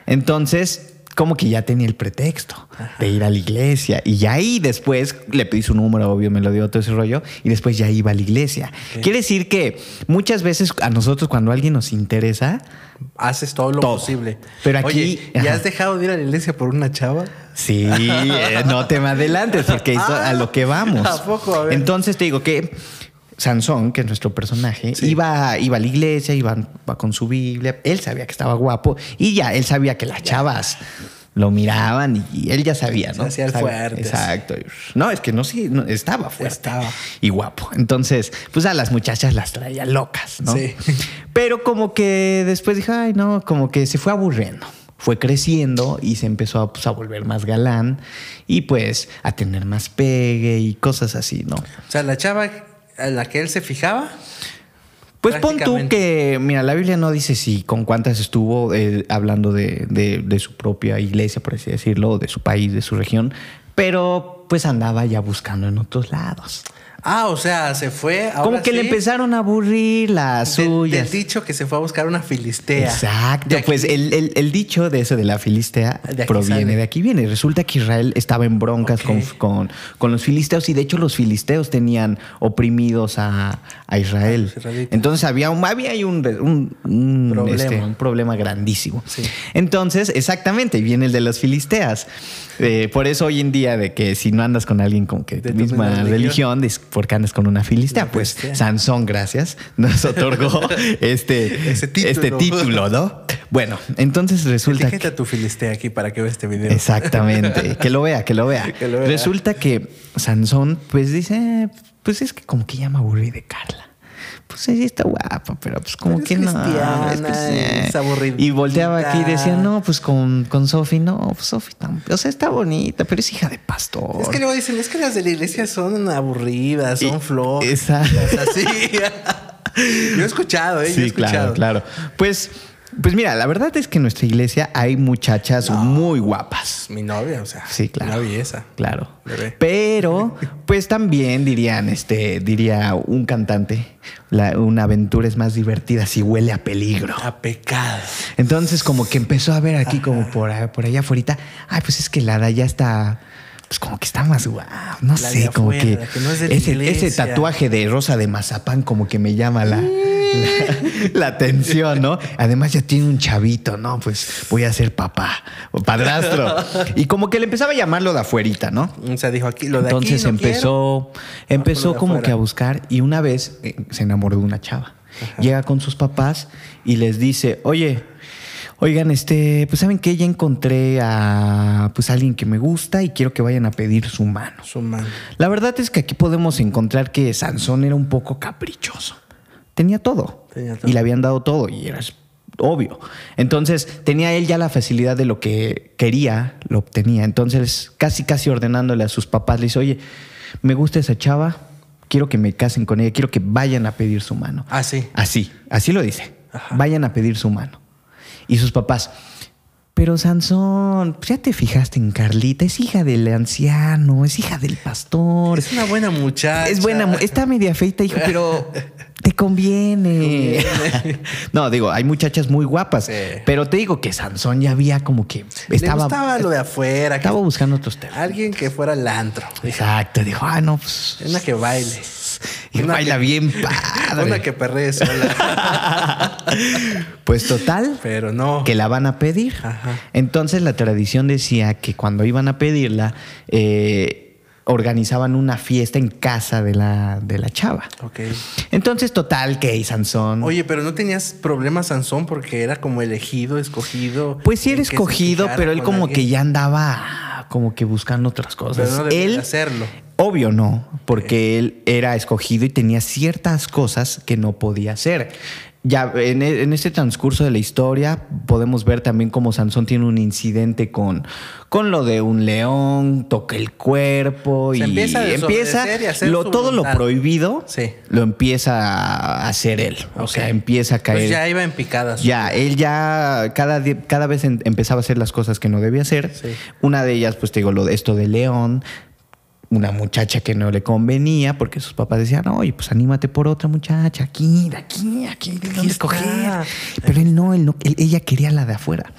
Entonces, 0.07 0.90
como 1.17 1.37
que 1.37 1.49
ya 1.49 1.63
tenía 1.63 1.87
el 1.87 1.95
pretexto 1.97 2.69
de 2.99 3.09
ir 3.09 3.25
a 3.25 3.31
la 3.31 3.37
iglesia. 3.37 4.01
Y 4.05 4.17
ya 4.17 4.33
ahí 4.35 4.59
después 4.59 5.17
le 5.31 5.45
pedí 5.45 5.63
su 5.63 5.75
número, 5.75 6.11
obvio, 6.11 6.31
me 6.31 6.41
lo 6.41 6.51
dio 6.53 6.71
todo 6.71 6.81
ese 6.81 6.93
rollo. 6.93 7.23
Y 7.45 7.49
después 7.51 7.77
ya 7.77 7.91
iba 7.91 8.11
a 8.11 8.15
la 8.15 8.23
iglesia. 8.23 8.73
Quiere 9.03 9.19
decir 9.19 9.49
que 9.49 9.79
muchas 10.07 10.43
veces 10.43 10.73
a 10.81 10.89
nosotros 10.91 11.29
cuando 11.29 11.53
alguien 11.53 11.73
nos 11.75 11.93
interesa... 11.93 12.63
Haces 13.17 13.55
todo 13.55 13.73
lo 13.73 13.81
Todo. 13.81 13.97
posible. 13.97 14.37
Pero 14.63 14.79
aquí- 14.81 14.87
Oye, 14.89 15.31
¿ya 15.35 15.41
ajá. 15.41 15.55
has 15.55 15.65
dejado 15.65 15.97
de 15.99 16.05
ir 16.05 16.11
a 16.11 16.17
la 16.19 16.23
iglesia 16.23 16.55
por 16.57 16.69
una 16.69 16.91
chava? 16.93 17.25
Sí, 17.55 17.87
eh, 17.91 18.63
no 18.67 18.87
te 18.87 19.01
me 19.01 19.09
adelantes 19.09 19.65
porque 19.67 19.95
eso 19.95 20.15
a 20.15 20.33
lo 20.35 20.53
que 20.53 20.65
vamos. 20.67 21.07
¿A 21.07 21.25
poco? 21.25 21.55
A 21.55 21.65
ver. 21.65 21.75
Entonces 21.75 22.17
te 22.19 22.25
digo 22.25 22.43
que 22.43 22.75
Sansón, 23.41 23.93
que 23.93 24.03
es 24.03 24.07
nuestro 24.07 24.35
personaje, 24.35 24.95
Sí. 24.95 25.07
iba, 25.07 25.57
iba 25.59 25.79
a 25.79 25.81
la 25.81 25.87
iglesia, 25.87 26.35
iba, 26.35 26.55
iba 26.85 26.99
con 26.99 27.15
su 27.15 27.27
Biblia. 27.27 27.81
Él 27.85 27.99
sabía 27.99 28.27
que 28.27 28.33
estaba 28.33 28.53
guapo 28.53 28.97
y 29.17 29.35
ya, 29.35 29.55
él 29.55 29.65
sabía 29.65 29.97
que 29.97 30.05
las 30.05 30.23
chavas 30.23 30.77
lo 31.35 31.51
miraban 31.51 32.27
y 32.35 32.51
él 32.51 32.65
ya 32.65 32.75
sabía, 32.75 33.13
¿no? 33.13 33.31
Se 33.31 33.45
hacía 33.45 33.61
fuerte. 33.61 34.03
Exacto. 34.03 34.57
No, 34.95 35.11
es 35.11 35.21
que 35.21 35.33
no, 35.33 35.45
sí, 35.45 35.69
no, 35.71 35.85
estaba 35.85 36.29
fuerte. 36.29 36.53
Estaba. 36.53 36.91
Y 37.23 37.31
guapo. 37.31 37.71
Entonces, 37.75 38.31
pues 38.53 38.67
a 38.67 38.75
las 38.75 38.93
muchachas 38.93 39.33
las 39.33 39.53
traía 39.53 39.87
locas, 39.87 40.43
¿no? 40.43 40.55
Sí. 40.55 40.75
Pero 41.33 41.63
como 41.63 41.95
que 41.95 42.43
después 42.45 42.77
dijo, 42.77 42.93
ay, 42.93 43.15
no, 43.15 43.41
como 43.43 43.71
que 43.71 43.87
se 43.87 43.97
fue 43.97 44.13
aburriendo. 44.13 44.67
Fue 44.99 45.19
creciendo 45.19 45.99
y 46.03 46.17
se 46.17 46.27
empezó 46.27 46.61
a, 46.61 46.73
pues, 46.75 46.87
a 46.87 46.91
volver 46.91 47.25
más 47.25 47.47
galán 47.47 48.01
y 48.47 48.63
pues 48.63 49.09
a 49.23 49.33
tener 49.33 49.65
más 49.65 49.89
pegue 49.89 50.59
y 50.59 50.75
cosas 50.75 51.15
así, 51.15 51.43
¿no? 51.47 51.57
O 51.57 51.91
sea, 51.91 52.03
la 52.03 52.19
chava 52.19 52.51
a 53.01 53.11
la 53.11 53.25
que 53.25 53.41
él 53.41 53.49
se 53.49 53.61
fijaba. 53.61 54.11
Pues 55.21 55.35
pon 55.37 55.59
tú 55.59 55.77
que, 55.89 56.39
mira, 56.41 56.63
la 56.63 56.73
Biblia 56.75 56.97
no 56.97 57.11
dice 57.11 57.35
si 57.35 57.63
con 57.63 57.85
cuántas 57.85 58.21
estuvo 58.21 58.73
eh, 58.73 59.05
hablando 59.11 59.53
de, 59.53 59.87
de- 59.91 60.23
de 60.25 60.39
su 60.39 60.55
propia 60.57 60.99
iglesia, 60.99 61.43
por 61.43 61.55
así 61.55 61.71
decirlo, 61.71 62.19
de 62.19 62.29
su 62.29 62.41
país, 62.41 62.73
de 62.73 62.81
su 62.81 62.97
región, 62.97 63.35
pero 63.75 64.47
pues 64.49 64.65
andaba 64.65 65.05
ya 65.05 65.21
buscando 65.21 65.69
en 65.69 65.77
otros 65.79 66.11
lados. 66.11 66.65
Ah, 67.03 67.27
o 67.29 67.37
sea, 67.37 67.75
se 67.75 67.91
fue. 67.91 68.31
ahora 68.31 68.43
Como 68.43 68.63
que 68.63 68.73
le 68.73 68.81
empezaron 68.83 69.35
a 69.35 69.39
aburrir 69.39 70.11
las 70.11 70.57
del- 70.57 70.67
suyas. 70.67 71.11
Del 71.11 71.23
dicho 71.23 71.45
que 71.45 71.53
se 71.53 71.67
fue 71.67 71.79
a 71.79 71.81
buscar 71.81 72.07
una 72.07 72.21
filistea. 72.23 72.91
Exacto, 72.91 73.55
De 73.55 73.63
pues 73.63 73.85
el, 73.85 74.13
el- 74.13 74.33
el 74.37 74.53
dicho 74.53 74.91
de 74.91 75.01
eso 75.01 75.17
de 75.17 75.25
la 75.25 75.39
filistea 75.39 76.01
De 76.15 76.25
proviene 76.27 76.61
sale. 76.63 76.77
de 76.77 76.83
aquí 76.83 77.03
viene. 77.03 77.27
Resulta 77.27 77.65
que 77.65 77.79
Israel 77.79 78.13
estaba 78.17 78.45
en 78.45 78.59
broncas 78.59 79.03
con, 79.03 79.21
con- 79.39 79.71
con 79.99 80.13
los 80.13 80.23
filisteos 80.23 80.69
y 80.69 80.75
de 80.75 80.83
hecho 80.83 80.99
los 80.99 81.17
filisteos 81.17 81.71
tenían 81.71 82.19
oprimidos 82.39 83.19
a, 83.19 83.61
a 83.87 83.99
Israel. 83.99 84.53
Israelitas. 84.57 84.93
Entonces 84.95 85.25
había 85.25 85.51
un, 85.51 85.65
había 85.65 85.91
ahí 85.93 86.05
un, 86.05 86.27
un- 86.27 86.77
un, 86.85 87.31
Problema. 87.33 87.63
este, 87.63 87.77
un 87.81 87.95
problema 87.95 88.37
grandísimo. 88.37 89.03
Sí. 89.07 89.23
Entonces, 89.55 90.13
exactamente, 90.15 90.81
viene 90.81 91.07
el 91.07 91.13
de 91.13 91.21
los 91.21 91.39
filisteas. 91.39 92.07
Eh, 92.59 92.91
por 92.93 93.07
eso 93.07 93.27
hoy 93.27 93.41
en 93.41 93.53
día 93.53 93.77
de 93.79 93.95
que 93.95 94.15
si 94.15 94.33
no 94.33 94.43
andas 94.43 94.67
con 94.67 94.81
alguien 94.83 95.07
con 95.07 95.25
que 95.25 95.37
De 95.37 95.53
tu 95.53 95.57
misma 95.59 96.03
religión, 96.05 96.61
porque 96.91 97.15
andas 97.15 97.33
con 97.33 97.47
una 97.47 97.65
filistea. 97.65 98.11
Pues. 98.11 98.37
Sansón, 98.53 99.07
gracias, 99.07 99.57
nos 99.77 100.05
otorgó 100.05 100.61
este, 101.01 101.71
Ese 101.71 101.89
título. 101.89 102.11
este 102.11 102.31
título, 102.33 102.89
¿no? 102.89 103.23
Bueno, 103.51 103.79
entonces 103.97 104.45
resulta 104.45 104.87
Etiqueta 104.87 105.09
a 105.09 105.15
tu 105.17 105.25
filistea 105.25 105.73
aquí 105.73 105.91
para 105.91 106.13
que 106.13 106.23
vea 106.23 106.31
este 106.31 106.47
video. 106.47 106.71
Exactamente, 106.71 107.77
que 107.77 107.91
lo 107.91 108.03
vea, 108.03 108.25
que 108.25 108.35
lo 108.35 108.47
vea. 108.47 108.73
Que 108.73 108.89
lo 108.89 109.01
vea. 109.01 109.09
Resulta 109.09 109.55
que 109.55 109.89
Sansón, 110.17 110.79
pues 110.91 111.13
dice, 111.13 111.69
pues 112.03 112.23
es 112.23 112.33
que 112.33 112.45
como 112.45 112.67
que 112.67 112.77
ya 112.77 112.89
me 112.89 112.99
aburrí 112.99 113.31
de 113.31 113.43
Carla. 113.43 113.90
Pues 114.47 114.69
ella 114.69 114.85
está 114.85 115.05
guapa, 115.05 115.57
pero 115.61 115.81
pues 115.81 115.97
como 115.97 116.17
Pero 116.17 116.27
que 116.27 116.37
no. 116.37 117.11
es 117.11 117.21
que 117.21 117.87
es 117.89 117.95
aburridita. 117.97 118.43
Y 118.43 118.51
volteaba 118.51 118.99
aquí 118.99 119.19
y 119.19 119.25
decía, 119.25 119.57
no, 119.57 119.81
pues 119.83 120.01
con, 120.01 120.45
con 120.45 120.67
Sofi, 120.67 120.99
no, 120.99 121.19
pues 121.35 121.47
Sofi, 121.47 121.73
o 122.11 122.17
sea, 122.17 122.29
está 122.29 122.49
bonita, 122.49 123.05
pero 123.05 123.21
es 123.21 123.33
hija 123.33 123.49
de 123.49 123.59
pastor. 123.59 124.23
Es 124.23 124.29
que 124.29 124.39
luego 124.39 124.53
dicen, 124.53 124.79
es 124.79 124.89
que 124.89 124.99
las 124.99 125.15
de 125.15 125.23
la 125.23 125.31
iglesia 125.31 125.67
son 125.67 126.09
aburridas, 126.09 126.99
son 127.01 127.17
Y- 127.17 127.21
flojas. 127.21 127.69
esa- 127.69 128.03
O 128.03 128.29
sea, 128.29 128.45
sí. 128.55 128.65
Yo 130.17 130.23
he 130.23 130.27
escuchado, 130.27 130.83
¿eh? 130.83 130.87
Yo 130.87 130.91
he 130.91 130.95
Sí, 130.95 131.03
escuchado. 131.07 131.55
claro, 131.55 131.83
claro. 131.83 132.11
Pues, 132.17 132.51
pues 133.03 133.15
mira, 133.15 133.35
la 133.35 133.47
verdad 133.47 133.77
es 133.77 133.89
que 133.89 133.99
en 133.99 134.03
nuestra 134.03 134.27
iglesia 134.27 134.71
hay 134.75 134.97
muchachas 134.97 135.71
muy 135.71 136.19
guapas. 136.21 136.87
Mi 136.89 137.03
novia, 137.03 137.43
o 137.43 137.47
sea. 137.47 137.65
Sí, 137.69 137.89
claro. 137.89 138.13
Una 138.13 138.21
belleza. 138.21 138.65
Claro. 138.77 139.09
Bebé. 139.25 139.55
Pero, 139.59 140.37
pues 140.67 140.89
también 140.89 141.45
dirían, 141.45 141.89
este, 141.89 142.41
diría 142.41 142.95
un 142.95 143.27
cantante, 143.27 143.97
la- 144.31 144.59
una 144.59 144.85
aventura 144.85 145.29
es 145.29 145.37
más 145.37 145.55
divertida 145.55 146.07
si 146.07 146.23
huele 146.23 146.53
a 146.53 146.65
peligro. 146.65 147.15
A 147.23 147.41
pecado. 147.41 148.01
Entonces, 148.37 148.83
como 148.83 149.09
que 149.09 149.19
empezó 149.19 149.53
a 149.53 149.61
ver 149.61 149.77
aquí, 149.77 150.01
como 150.01 150.29
por, 150.31 150.51
por 150.73 150.85
allá 150.87 151.01
afuera, 151.01 151.39
ay, 151.69 151.81
pues 151.83 152.01
es 152.01 152.09
que 152.11 152.21
la 152.21 152.37
allá 152.37 152.65
está. 152.65 153.21
Pues 153.71 153.79
como 153.79 153.99
que 153.99 154.05
está 154.07 154.25
más 154.25 154.49
guau, 154.49 154.67
no 155.01 155.13
La 155.13 155.17
sé, 155.17 155.49
como 155.55 155.71
afuera, 155.71 156.05
que, 156.09 156.19
no 156.19 156.33
es 156.33 156.43
ese, 156.43 157.11
tatuaje 157.13 157.69
de 157.69 157.89
rosa 157.89 158.17
de 158.17 158.27
mazapán 158.27 158.83
como 158.83 159.07
que 159.07 159.21
me 159.21 159.37
llama 159.37 159.65
la, 159.65 159.81
la, 159.81 160.77
la 161.15 161.27
atención, 161.29 162.03
¿no? 162.03 162.19
Además 162.37 162.73
ya 162.73 162.83
tiene 162.83 163.05
un 163.05 163.19
chavito, 163.19 163.77
¿no? 163.77 164.01
Pues 164.01 164.47
voy 164.51 164.65
a 164.65 164.73
ser 164.73 164.93
papá 164.97 165.45
o 165.71 165.81
padrastro. 165.81 166.57
Y 166.97 167.05
como 167.05 167.31
que 167.31 167.39
le 167.39 167.45
empezaba 167.45 167.71
a 167.71 167.77
llamarlo 167.77 168.13
de 168.13 168.19
afuerita, 168.19 168.73
¿no? 168.73 168.91
O 169.09 169.17
sea, 169.17 169.31
dijo 169.31 169.47
aquí, 169.47 169.69
lo 169.69 169.83
de 169.83 169.91
Entonces 169.91 170.25
aquí 170.25 170.25
no 170.25 170.31
empezó, 170.31 171.13
empezó 171.49 171.89
lo 171.91 171.93
de 171.93 171.99
como 172.01 172.15
afuera. 172.15 172.27
que 172.27 172.33
a 172.33 172.35
buscar 172.35 172.83
y 172.89 173.03
una 173.03 173.21
vez 173.21 173.61
eh, 173.63 173.77
se 173.91 174.03
enamoró 174.03 174.37
de 174.37 174.43
una 174.43 174.61
chava. 174.61 174.95
Llega 175.39 175.63
con 175.63 175.81
sus 175.81 175.95
papás 175.95 176.49
y 176.85 176.97
les 176.97 177.21
dice, 177.21 177.61
oye, 177.63 178.03
oigan, 178.81 179.11
este, 179.11 179.67
pues 179.69 179.81
saben 179.81 179.99
que 179.99 180.17
ya 180.17 180.25
encontré 180.25 181.01
a 181.01 181.93
pues 181.95 182.11
alguien 182.11 182.35
que 182.35 182.47
me 182.47 182.59
gusta 182.59 183.03
y 183.03 183.11
quiero 183.11 183.33
que 183.33 183.43
vayan 183.43 183.67
a 183.67 183.71
pedir 183.71 184.07
su 184.07 184.25
mano. 184.25 184.65
Su 184.65 184.81
mano. 184.81 185.07
La 185.39 185.49
verdad 185.49 185.79
es 185.79 185.91
que 185.91 186.01
aquí 186.01 186.15
podemos 186.15 186.61
encontrar 186.61 187.13
que 187.13 187.33
Sansón 187.33 187.85
era 187.85 187.95
un 187.95 188.09
poco 188.09 188.39
caprichoso. 188.39 189.17
Tenía 189.75 189.99
todo. 189.99 190.47
Tenía 190.53 190.77
todo. 190.77 190.91
Y 190.91 190.93
le 190.93 190.99
habían 190.99 191.23
dado 191.23 191.43
todo 191.43 191.69
y 191.69 191.87
era 191.87 192.01
obvio. 192.59 192.99
Entonces 193.37 194.03
tenía 194.05 194.33
él 194.33 194.47
ya 194.47 194.59
la 194.59 194.69
facilidad 194.69 195.17
de 195.17 195.25
lo 195.25 195.41
que 195.41 195.95
quería, 195.97 196.57
lo 196.69 196.79
obtenía. 196.79 197.25
Entonces 197.25 197.93
casi, 197.97 198.25
casi 198.25 198.51
ordenándole 198.51 199.05
a 199.05 199.09
sus 199.09 199.27
papás, 199.27 199.61
le 199.61 199.67
dice, 199.67 199.79
oye, 199.79 199.99
me 200.63 200.75
gusta 200.75 200.99
esa 200.99 201.17
chava, 201.17 201.57
quiero 202.09 202.29
que 202.29 202.39
me 202.39 202.53
casen 202.53 202.87
con 202.87 203.01
ella, 203.01 203.13
quiero 203.13 203.31
que 203.31 203.41
vayan 203.43 203.87
a 203.87 203.93
pedir 203.93 204.23
su 204.23 204.35
mano. 204.35 204.67
Ah, 204.69 204.83
sí. 204.83 205.07
Así, 205.15 205.51
así 205.71 205.93
lo 205.93 206.03
dice. 206.03 206.35
Ajá. 206.53 206.77
Vayan 206.77 207.05
a 207.05 207.13
pedir 207.13 207.37
su 207.37 207.49
mano. 207.51 207.80
Y 208.51 208.59
sus 208.59 208.73
papás, 208.73 209.11
pero 209.95 210.17
Sansón, 210.19 211.15
pues 211.15 211.29
ya 211.29 211.39
te 211.39 211.53
fijaste 211.53 211.99
en 211.99 212.11
Carlita, 212.11 212.65
es 212.65 212.81
hija 212.81 213.05
del 213.05 213.29
anciano, 213.29 214.25
es 214.25 214.39
hija 214.39 214.57
del 214.59 214.77
pastor. 214.77 215.59
Es 215.59 215.73
una 215.73 215.85
buena 215.85 216.11
muchacha. 216.11 216.69
Es 216.69 216.81
buena, 216.81 217.15
está 217.21 217.45
media 217.47 217.75
feita, 217.75 218.03
hijo, 218.05 218.17
pero 218.25 218.73
te 219.23 219.33
conviene. 219.33 220.65
no, 221.53 221.69
digo, 221.71 221.91
hay 221.91 222.03
muchachas 222.05 222.49
muy 222.49 222.65
guapas, 222.65 223.05
Sí. 223.07 223.13
pero 223.45 223.69
te 223.69 223.77
digo 223.77 224.01
que 224.01 224.13
Sansón 224.13 224.61
ya 224.63 224.71
había 224.71 225.01
como 225.01 225.27
que 225.27 225.45
Le 225.69 225.77
estaba, 225.77 226.05
gustaba 226.05 226.39
lo 226.39 226.49
de 226.49 226.59
afuera. 226.59 227.17
estaba 227.17 227.39
buscando 227.41 227.77
otros 227.77 227.99
temas. 227.99 228.17
Alguien 228.17 228.53
que 228.53 228.71
fuera 228.71 228.93
al 228.95 229.07
antro. 229.07 229.47
Exacto, 229.63 230.25
dijo, 230.25 230.47
ah, 230.47 230.61
no, 230.61 230.79
pues. 230.79 231.19
Una 231.27 231.41
que 231.41 231.53
baile. 231.53 232.01
Y 232.81 232.83
una 232.83 232.95
baila 232.95 233.15
que- 233.15 233.21
bien 233.21 233.53
padre. 234.09 234.25
Una 234.27 234.41
que 234.43 234.53
perree 234.53 234.93
sola. 234.93 236.37
Pues 237.25 237.47
total, 237.47 237.99
Pero 238.03 238.33
no. 238.33 238.65
que 238.65 238.75
la 238.75 238.89
van 238.89 239.07
a 239.07 239.19
pedir. 239.19 239.55
Ajá. 239.63 239.99
Entonces 240.13 240.63
la 240.63 240.73
tradición 240.75 241.29
decía 241.29 241.75
que 241.75 241.95
cuando 241.95 242.25
iban 242.25 242.49
a 242.49 242.59
pedirla, 242.59 243.15
eh, 243.49 244.37
organizaban 244.65 245.35
una 245.37 245.57
fiesta 245.57 245.99
en 245.99 246.09
casa 246.09 246.63
de 246.63 246.75
la, 246.75 247.21
de 247.23 247.39
la 247.39 247.49
chava. 247.51 247.85
Ok. 248.03 248.21
Entonces, 248.73 249.13
total, 249.13 249.59
que 249.61 249.83
Sansón. 249.85 250.43
Oye, 250.43 250.65
pero 250.65 250.83
no 250.83 250.95
tenías 250.95 251.35
problemas, 251.41 251.89
Sansón, 251.89 252.27
porque 252.27 252.63
era 252.63 252.77
como 252.77 253.01
elegido, 253.03 253.59
escogido. 253.59 254.39
pues 254.45 254.61
sí 254.61 254.71
era 254.71 254.79
que 254.79 254.83
escogido, 254.83 255.49
pero 255.57 255.71
él 255.73 255.83
como 255.83 256.05
alguien. 256.07 256.15
que 256.15 256.27
ya 256.27 256.41
andaba 256.41 257.05
como 257.51 257.75
que 257.75 257.85
buscando 257.85 258.29
otras 258.29 258.55
cosas. 258.55 258.89
Pero 258.89 258.97
no 258.97 259.05
debía 259.05 259.25
él 259.25 259.41
hacerlo. 259.41 259.85
Obvio 260.17 260.53
no, 260.53 260.87
porque 261.05 261.59
él 261.59 261.83
era 261.85 262.15
escogido 262.15 262.65
y 262.65 262.69
tenía 262.69 263.01
ciertas 263.01 263.67
cosas 263.67 264.23
que 264.25 264.37
no 264.37 264.53
podía 264.53 264.93
hacer. 264.93 265.33
Ya 265.83 266.13
en, 266.15 266.43
e- 266.43 266.61
en 266.63 266.75
este 266.75 266.91
transcurso 266.91 267.43
de 267.43 267.51
la 267.51 267.57
historia 267.57 268.19
podemos 268.45 268.85
ver 268.85 269.01
también 269.01 269.31
cómo 269.31 269.51
Sansón 269.51 269.87
tiene 269.87 270.05
un 270.05 270.19
incidente 270.19 270.91
con, 270.91 271.27
con 271.71 271.91
lo 271.91 272.05
de 272.05 272.21
un 272.21 272.45
león, 272.45 273.25
toca 273.31 273.57
el 273.57 273.73
cuerpo 273.73 274.73
Se 274.75 274.81
y 274.81 274.83
empieza 274.83 275.21
a 275.21 275.33
empieza 275.33 275.87
y 276.03 276.05
hacer 276.05 276.29
lo, 276.29 276.45
todo 276.51 276.71
lo 276.71 276.83
prohibido 276.83 277.65
Sí. 277.67 277.95
lo 278.11 278.21
empieza 278.21 278.79
a 278.95 279.49
hacer 279.49 279.81
él. 279.81 279.97
O 280.17 280.27
sea, 280.27 280.51
empieza 280.51 280.97
a 280.97 280.99
caer. 280.99 281.19
Pues 281.21 281.31
ya 281.31 281.49
iba 281.49 281.63
en 281.63 281.71
picadas. 281.71 282.23
Ya, 282.23 282.49
él 282.49 282.77
ya 282.77 283.53
cada, 283.55 283.83
cada 284.07 284.27
vez 284.27 284.45
en- 284.45 284.61
empezaba 284.67 284.99
a 284.99 285.01
hacer 285.01 285.17
las 285.17 285.33
cosas 285.33 285.59
que 285.61 285.71
no 285.71 285.81
debía 285.81 286.03
hacer. 286.03 286.31
Sí. 286.35 286.49
Una 286.83 287.05
de 287.05 287.15
ellas, 287.15 287.37
pues 287.37 287.53
te 287.53 287.61
digo, 287.61 287.73
lo 287.73 287.87
de 287.87 287.95
esto 287.95 288.15
de 288.15 288.29
León. 288.29 288.85
Una 289.71 289.93
muchacha 289.93 290.41
que 290.41 290.57
no 290.57 290.73
le 290.73 290.83
convenía 290.83 291.57
porque 291.57 291.79
sus 291.79 291.93
papás 291.93 292.19
decían, 292.19 292.49
oye, 292.49 292.73
pues 292.73 292.91
anímate 292.91 293.29
por 293.29 293.47
otra 293.47 293.69
muchacha, 293.69 294.25
aquí, 294.25 294.69
de 294.69 294.77
aquí, 294.77 295.27
aquí, 295.27 295.61
dónde 295.63 295.93
escoger. 295.93 296.67
Pero 297.05 297.21
él 297.21 297.35
no, 297.37 297.55
él 297.55 297.65
no, 297.65 297.77
ella 297.85 298.19
quería 298.19 298.51
la 298.51 298.67
de 298.67 298.75
afuera. 298.75 299.13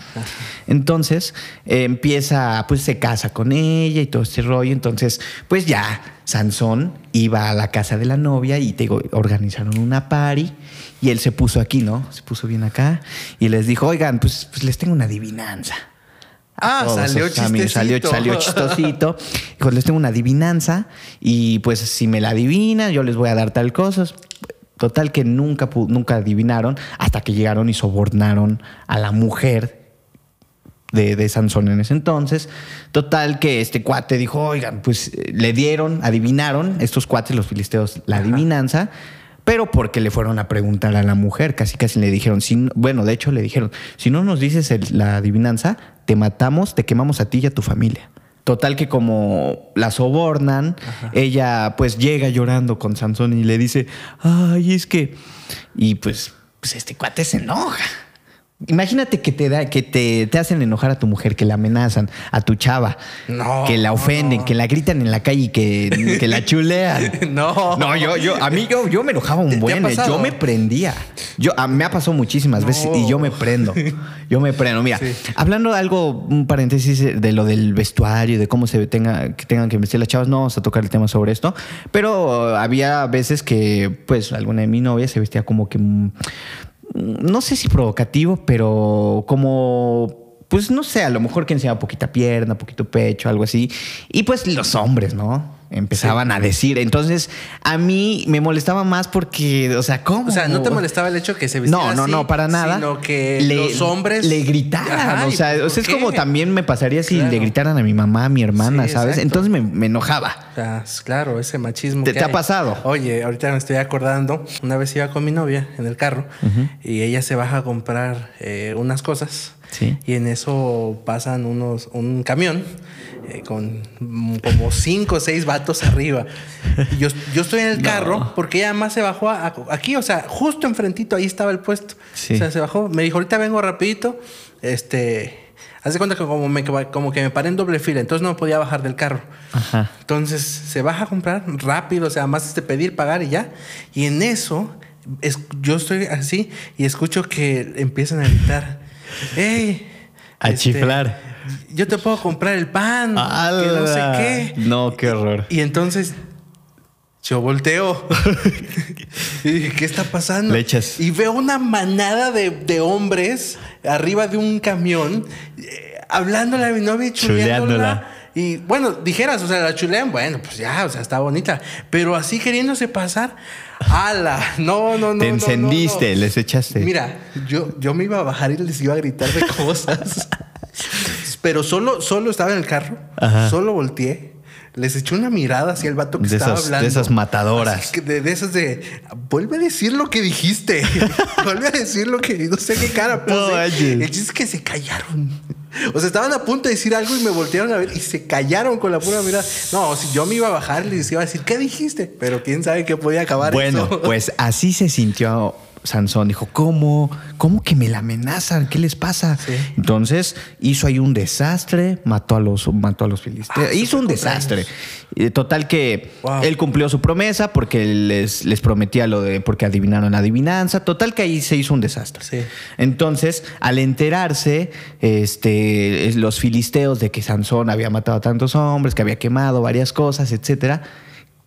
Entonces 0.68 1.34
eh, 1.66 1.86
empieza, 1.86 2.66
pues 2.68 2.82
se 2.82 3.00
casa 3.00 3.32
con 3.32 3.54
ella 3.54 4.02
y 4.02 4.08
todo 4.08 4.24
este 4.24 4.42
rollo. 4.42 4.74
Entonces, 4.74 5.22
pues 5.48 5.66
ya 5.66 6.02
Sansón 6.26 6.94
iba 7.14 7.50
a 7.50 7.54
la 7.54 7.72
casa 7.72 7.98
de 7.98 8.06
la 8.06 8.18
novia 8.18 8.60
y 8.60 8.74
te 8.74 8.84
digo, 8.84 9.02
organizaron 9.12 9.78
una 9.78 10.10
party 10.10 10.52
y 11.02 11.12
él 11.12 11.20
se 11.20 11.32
puso 11.32 11.62
aquí, 11.62 11.82
¿no? 11.82 12.06
Se 12.12 12.24
puso 12.24 12.48
bien 12.48 12.64
acá 12.64 13.00
y 13.40 13.48
les 13.48 13.68
dijo, 13.68 13.88
oigan, 13.88 14.20
pues, 14.20 14.50
pues 14.52 14.66
les 14.66 14.78
tengo 14.78 14.92
una 14.92 15.06
adivinanza. 15.06 15.76
Ah, 16.62 16.86
salió 16.88 17.28
chistosito. 17.28 17.70
Salió, 17.70 18.02
salió 18.02 18.36
chistosito. 18.36 19.18
Dijo, 19.58 19.72
les 19.72 19.84
tengo 19.84 19.98
una 19.98 20.10
adivinanza 20.10 20.88
y 21.20 21.60
pues 21.60 21.80
si 21.80 22.08
me 22.08 22.22
la 22.22 22.30
adivinan, 22.30 22.92
yo 22.92 23.04
les 23.04 23.16
voy 23.16 23.30
a 23.30 23.36
dar 23.36 23.52
tal 23.52 23.74
cosa. 23.74 24.06
Total 24.78 25.12
que 25.12 25.24
nunca, 25.24 25.70
nunca 25.88 26.16
adivinaron 26.16 26.78
hasta 26.98 27.22
que 27.22 27.34
llegaron 27.34 27.70
y 27.70 27.74
sobornaron 27.74 28.62
a 28.88 29.00
la 29.00 29.12
mujer 29.12 29.82
de, 30.92 31.16
de, 31.16 31.30
Sansón 31.30 31.68
en 31.68 31.80
ese 31.80 31.94
entonces. 31.94 32.50
Total 32.92 33.40
que 33.40 33.62
este 33.62 33.84
cuate 33.84 34.18
dijo, 34.18 34.42
oigan, 34.42 34.82
pues 34.82 35.12
le 35.32 35.54
dieron, 35.54 36.00
adivinaron, 36.04 36.78
estos 36.80 37.08
cuates, 37.08 37.36
los 37.36 37.48
filisteos, 37.48 38.02
la 38.06 38.18
adivinanza 38.18 38.90
pero 39.44 39.72
porque 39.72 40.00
le 40.00 40.12
fueron 40.12 40.40
a 40.40 40.48
preguntar 40.48 40.96
a 40.96 41.04
la 41.04 41.16
mujer, 41.16 41.56
casi 41.56 41.78
casi 41.78 42.00
le 42.00 42.12
dijeron, 42.12 42.42
si, 42.42 42.70
bueno, 42.76 43.06
de 43.06 43.14
hecho 43.14 43.32
le 43.32 43.42
dijeron, 43.42 43.72
si 43.98 44.10
no 44.10 44.24
nos 44.24 44.40
dices 44.40 44.92
la 44.92 45.18
adivinanza, 45.18 45.78
te 46.12 46.18
matamos, 46.18 46.76
te 46.76 46.84
quemamos 46.84 47.22
a 47.22 47.30
ti 47.30 47.40
y 47.40 47.46
a 47.46 47.52
tu 47.52 47.62
familia. 47.62 48.10
Total 48.44 48.76
que 48.76 48.90
como 48.90 49.72
la 49.76 49.92
sobornan, 49.92 50.76
ella 51.14 51.76
pues 51.78 51.98
llega 51.98 52.28
llorando 52.28 52.80
con 52.80 52.98
Sansón 52.98 53.32
y 53.32 53.46
le 53.46 53.58
dice, 53.58 53.88
ay, 54.20 54.74
es 54.74 54.88
que... 54.88 55.16
Y 55.74 55.96
pues, 55.96 56.34
pues 56.60 56.76
este 56.76 56.96
cuate 56.96 57.24
se 57.24 57.38
enoja. 57.38 57.82
Imagínate 58.68 59.22
que 59.22 59.32
te 59.32 59.50
da, 59.50 59.70
que 59.70 59.82
te, 59.82 60.28
te, 60.28 60.38
hacen 60.38 60.62
enojar 60.62 60.92
a 60.92 61.00
tu 61.00 61.08
mujer, 61.08 61.36
que 61.36 61.46
la 61.46 61.56
amenazan, 61.56 62.10
a 62.32 62.42
tu 62.42 62.56
chava, 62.56 62.98
que 63.66 63.78
la 63.78 63.92
ofenden, 63.92 64.46
que 64.46 64.54
la 64.54 64.68
gritan 64.68 65.02
en 65.02 65.10
la 65.10 65.24
calle 65.24 65.42
y 65.42 65.50
que, 65.50 66.18
que 66.20 66.28
la 66.28 66.46
chulean. 66.46 67.12
no. 67.32 67.78
No, 67.78 67.96
yo, 67.96 68.18
yo, 68.18 68.42
a 68.42 68.50
mí 68.52 68.68
yo, 68.70 68.88
yo 68.88 69.04
me 69.04 69.12
enojaba 69.12 69.42
un 69.42 69.60
buen, 69.60 69.84
eh, 69.86 69.96
yo 70.08 70.20
me 70.20 70.32
prendía. 70.32 70.94
Yo, 71.38 71.54
a, 71.58 71.68
me 71.68 71.84
ha 71.86 71.90
pasado 71.90 72.14
muchísimas 72.14 72.64
veces 72.64 72.88
y 72.94 73.08
yo 73.08 73.18
me 73.18 73.32
prendo. 73.32 73.74
Yo 74.30 74.40
me 74.40 74.54
prendo. 74.54 74.84
Mira, 74.84 75.00
hablando 75.36 75.72
de 75.72 75.80
algo, 75.80 76.12
un 76.12 76.46
paréntesis 76.46 77.20
de 77.20 77.32
lo 77.32 77.46
del 77.46 77.74
vestuario, 77.74 78.38
de 78.38 78.48
cómo 78.48 78.68
se 78.68 78.86
tenga, 78.86 79.36
que 79.36 79.46
tengan 79.46 79.70
que 79.70 79.78
vestir 79.78 80.00
las 80.00 80.08
chavas, 80.08 80.28
no 80.28 80.38
vamos 80.38 80.58
a 80.58 80.62
tocar 80.62 80.84
el 80.84 80.90
tema 80.90 81.08
sobre 81.08 81.32
esto, 81.32 81.56
pero 81.92 82.56
había 82.56 83.08
veces 83.08 83.42
que, 83.42 83.90
pues, 84.06 84.32
alguna 84.34 84.62
de 84.62 84.68
mi 84.68 84.82
novia 84.82 85.08
se 85.08 85.20
vestía 85.20 85.44
como 85.44 85.68
que 85.68 85.80
no 86.94 87.42
sé 87.42 87.56
si 87.56 87.68
provocativo, 87.68 88.38
pero 88.46 89.24
como 89.28 90.22
pues 90.48 90.70
no 90.70 90.84
sé, 90.84 91.04
a 91.04 91.10
lo 91.10 91.22
mejor 91.22 91.46
que 91.46 91.54
enseñaba 91.54 91.80
poquita 91.80 92.12
pierna, 92.12 92.58
poquito 92.58 92.84
pecho, 92.84 93.30
algo 93.30 93.44
así. 93.44 93.72
Y 94.10 94.24
pues 94.24 94.48
los 94.48 94.76
hombres, 94.76 95.14
¿no? 95.14 95.61
Empezaban 95.72 96.32
a 96.32 96.40
decir. 96.40 96.78
Entonces, 96.78 97.30
a 97.64 97.78
mí 97.78 98.26
me 98.28 98.42
molestaba 98.42 98.84
más 98.84 99.08
porque, 99.08 99.76
o 99.76 99.84
sea, 99.84 100.04
¿cómo? 100.04 100.28
O 100.28 100.32
sea, 100.32 100.48
no 100.48 100.62
te 100.62 100.70
molestaba 100.70 101.08
el 101.08 101.16
hecho 101.16 101.36
que 101.36 101.48
se 101.48 101.60
vistiera 101.60 101.96
No, 101.96 101.96
no, 101.96 102.08
no, 102.08 102.28
para 102.28 102.48
nada. 102.48 102.76
Sino 102.76 103.00
que 103.00 103.42
los 103.42 103.82
hombres 103.82 104.26
le 104.26 104.42
gritaran. 104.42 105.28
o 105.28 105.32
sea, 105.32 105.56
es 105.56 105.88
como 105.88 106.12
también 106.12 106.54
me 106.54 106.64
pasaría 106.64 107.04
si 107.04 107.22
le 107.22 107.40
gritaran 107.40 107.78
a 107.78 107.84
mi 107.84 107.94
mamá, 107.94 108.26
a 108.26 108.30
mi 108.30 108.44
hermana, 108.44 108.88
¿sabes? 108.88 109.18
Entonces 109.18 109.50
me, 109.52 109.86
enojaba. 109.86 110.36
claro, 111.04 111.40
ese 111.40 111.58
machismo. 111.58 112.04
¿Te, 112.04 112.22
ha 112.22 112.32
pasado? 112.32 112.78
Oye, 112.84 113.24
ahorita 113.24 113.52
me 113.52 113.58
estoy 113.58 113.78
acordando. 113.78 114.46
Una 114.62 114.78
vez 114.78 114.96
iba 114.96 115.10
con 115.10 115.24
mi 115.24 115.32
novia 115.32 115.68
en 115.78 115.88
el 115.88 115.96
carro 115.96 116.26
y 116.84 117.02
ella 117.02 117.22
se 117.22 117.36
baja 117.36 117.58
a 117.58 117.64
comprar 117.64 118.32
eh, 118.40 118.74
unas 118.78 119.02
cosas. 119.02 119.54
Sí. 119.72 119.98
Y 120.06 120.14
en 120.14 120.28
eso 120.28 121.02
pasan 121.06 121.46
unos, 121.46 121.90
un 121.94 122.24
camión 122.24 122.64
eh, 123.30 123.44
con 123.46 123.82
como 124.44 124.72
cinco 124.72 125.16
o 125.16 125.20
seis 125.20 125.46
vatos 125.46 125.84
arriba. 125.84 126.26
Y 126.92 126.98
yo, 126.98 127.08
yo 127.34 127.44
estoy 127.44 127.62
en 127.62 127.68
el 127.68 127.82
carro 127.84 128.34
porque 128.36 128.60
ella 128.60 128.74
más 128.74 128.94
se 128.94 129.02
bajó 129.02 129.30
aquí, 129.30 129.96
o 129.96 130.02
sea, 130.02 130.26
justo 130.28 130.68
enfrentito, 130.68 131.16
ahí 131.16 131.26
estaba 131.26 131.52
el 131.52 131.60
puesto. 131.60 131.96
O 131.96 132.18
sea, 132.38 132.52
se 132.52 132.60
bajó, 132.60 132.90
me 132.90 133.04
dijo, 133.04 133.18
ahorita 133.18 133.38
vengo 133.38 133.62
rapidito, 133.62 134.20
este... 134.62 135.40
Hace 135.84 135.98
cuenta 135.98 136.16
que 136.16 136.24
como, 136.24 136.48
me, 136.48 136.64
como 136.64 137.12
que 137.12 137.24
me 137.24 137.32
paré 137.32 137.50
en 137.50 137.56
doble 137.56 137.80
fila, 137.80 138.00
entonces 138.02 138.22
no 138.22 138.38
podía 138.38 138.60
bajar 138.60 138.84
del 138.84 138.96
carro. 138.96 139.22
Entonces 140.00 140.44
se 140.44 140.84
baja 140.84 141.06
a 141.06 141.08
comprar 141.08 141.44
rápido, 141.58 142.06
o 142.06 142.10
sea, 142.12 142.28
más 142.28 142.48
este 142.48 142.62
pedir, 142.62 142.96
pagar 142.96 143.24
y 143.24 143.30
ya. 143.30 143.50
Y 143.96 144.06
en 144.06 144.22
eso, 144.22 144.76
es, 145.22 145.40
yo 145.60 145.78
estoy 145.78 146.06
así 146.06 146.52
y 146.78 146.86
escucho 146.86 147.24
que 147.24 147.74
empiezan 147.78 148.20
a 148.20 148.28
gritar, 148.28 148.81
¡Ey! 149.36 149.88
A 150.40 150.50
este, 150.50 150.72
chiflar 150.72 151.32
yo 151.74 151.88
te 151.88 151.98
puedo 151.98 152.18
comprar 152.18 152.56
el 152.56 152.68
pan, 152.68 153.16
que 153.16 153.68
no 153.68 153.88
sé 153.88 154.02
qué. 154.18 154.54
No, 154.58 154.96
qué 154.96 155.10
horror. 155.10 155.46
Y, 155.50 155.62
entonces 155.62 156.14
yo 157.24 157.42
volteo. 157.42 158.08
y 159.44 159.52
dije, 159.52 159.76
¿qué 159.76 159.86
está 159.86 160.04
pasando? 160.04 160.54
Lechas. 160.54 161.00
Y 161.00 161.12
veo 161.12 161.32
una 161.32 161.58
manada 161.58 162.32
de, 162.32 162.80
hombres 162.80 163.58
arriba 163.84 164.28
de 164.28 164.38
un 164.38 164.60
camión, 164.60 165.26
eh, 165.58 166.00
hablándole 166.10 166.66
a 166.66 166.70
mi 166.70 166.82
novia 166.82 167.08
y 167.08 167.12
chuleándola. 167.12 168.08
Y 168.34 168.58
bueno, 168.58 168.92
dijeras, 168.92 169.42
o 169.42 169.48
sea, 169.48 169.60
la 169.60 169.76
chulean, 169.76 170.12
bueno, 170.12 170.40
pues 170.42 170.58
ya, 170.58 170.86
o 170.86 170.90
sea, 170.90 171.02
está 171.02 171.20
bonita. 171.20 171.60
Pero 171.90 172.16
así 172.16 172.40
queriéndose 172.40 172.88
pasar, 172.88 173.36
¡ala! 173.90 174.56
No, 174.58 174.98
no, 174.98 175.14
no. 175.14 175.20
Te 175.20 175.28
encendiste, 175.28 176.16
les 176.16 176.38
echaste. 176.38 176.80
Mira, 176.80 177.20
yo, 177.48 177.78
yo 177.80 177.94
me 177.94 178.04
iba 178.04 178.20
a 178.20 178.24
bajar 178.24 178.52
y 178.52 178.58
les 178.58 178.82
iba 178.82 178.94
a 178.94 178.98
gritar 178.98 179.32
de 179.32 179.42
cosas. 179.48 180.28
Pero 181.42 181.64
solo, 181.64 182.02
solo 182.02 182.30
estaba 182.30 182.52
en 182.52 182.60
el 182.60 182.66
carro, 182.66 182.98
solo 183.50 183.74
volteé. 183.74 184.32
Les 184.74 184.96
eché 184.96 185.16
una 185.16 185.30
mirada 185.30 185.74
hacia 185.74 185.90
el 185.90 185.96
vato 185.96 186.20
que 186.22 186.28
estaba 186.28 186.58
hablando. 186.58 186.84
De 186.84 186.88
esas 186.88 187.10
matadoras. 187.10 187.92
de, 187.92 188.32
esas 188.32 188.54
de. 188.54 189.02
Vuelve 189.30 189.58
a 189.58 189.60
decir 189.60 189.92
lo 189.92 190.10
que 190.10 190.22
dijiste. 190.22 190.84
vuelve 191.44 191.68
a 191.68 191.72
decir 191.72 192.08
lo 192.08 192.20
que. 192.20 192.48
No 192.48 192.56
sé 192.56 192.76
qué 192.76 192.88
cara 192.88 193.26
puse. 193.26 193.66
el 193.94 194.10
chiste 194.10 194.20
es 194.20 194.32
que 194.32 194.48
se 194.48 194.64
callaron. 194.64 195.30
O 195.94 196.00
sea, 196.00 196.08
estaban 196.08 196.34
a 196.34 196.44
punto 196.44 196.70
de 196.70 196.76
decir 196.76 196.94
algo 196.96 197.16
y 197.16 197.22
me 197.22 197.30
voltearon 197.30 197.72
a 197.74 197.78
ver 197.78 197.92
y 197.96 198.00
se 198.00 198.26
callaron 198.26 198.78
con 198.78 198.92
la 198.92 199.00
pura 199.00 199.22
mirada. 199.22 199.44
No, 199.72 199.96
si 199.96 200.12
yo 200.12 200.26
me 200.26 200.36
iba 200.36 200.48
a 200.48 200.52
bajar, 200.52 200.86
les 200.86 201.12
iba 201.12 201.22
a 201.22 201.26
decir, 201.26 201.42
¿qué 201.42 201.58
dijiste? 201.58 202.08
Pero 202.08 202.44
quién 202.44 202.64
sabe 202.64 202.86
qué 202.86 202.98
podía 202.98 203.22
acabar. 203.22 203.54
Bueno, 203.54 204.02
pues 204.02 204.32
así 204.38 204.74
se 204.74 204.90
sintió 204.90 205.56
Sansón 205.84 206.28
dijo, 206.28 206.48
¿cómo? 206.52 207.10
¿Cómo 207.38 207.64
que 207.64 207.76
me 207.76 207.90
la 207.90 208.00
amenazan? 208.00 208.68
¿Qué 208.68 208.80
les 208.80 208.96
pasa? 208.96 209.38
Entonces 209.78 210.36
hizo 210.60 210.88
ahí 210.88 211.00
un 211.00 211.14
desastre, 211.14 212.00
mató 212.06 212.36
a 212.36 212.40
los, 212.40 212.72
mató 212.74 213.06
a 213.06 213.08
los 213.08 213.22
filisteos. 213.22 213.68
Ah, 213.70 213.74
hizo 213.74 213.98
un 213.98 214.08
desastre. 214.08 214.66
Total 215.34 215.68
que 215.68 216.12
él 216.44 216.58
cumplió 216.58 216.88
su 216.88 217.02
promesa 217.02 217.52
porque 217.52 217.86
les, 217.86 218.46
les 218.46 218.62
prometía 218.62 219.08
lo 219.08 219.22
de 219.22 219.42
porque 219.42 219.66
adivinaron 219.66 220.12
la 220.12 220.20
adivinanza. 220.20 220.86
Total 220.86 221.14
que 221.14 221.24
ahí 221.24 221.42
se 221.42 221.56
hizo 221.56 221.74
un 221.74 221.82
desastre. 221.82 222.46
Entonces, 222.78 223.44
al 223.60 223.80
enterarse, 223.80 224.72
este, 225.00 226.12
los 226.16 226.40
filisteos 226.40 227.00
de 227.00 227.12
que 227.12 227.22
Sansón 227.22 227.70
había 227.70 227.90
matado 227.90 228.18
a 228.18 228.22
tantos 228.22 228.56
hombres, 228.56 228.96
que 228.96 229.02
había 229.02 229.18
quemado 229.18 229.62
varias 229.62 229.94
cosas, 229.94 230.32
etcétera, 230.32 230.84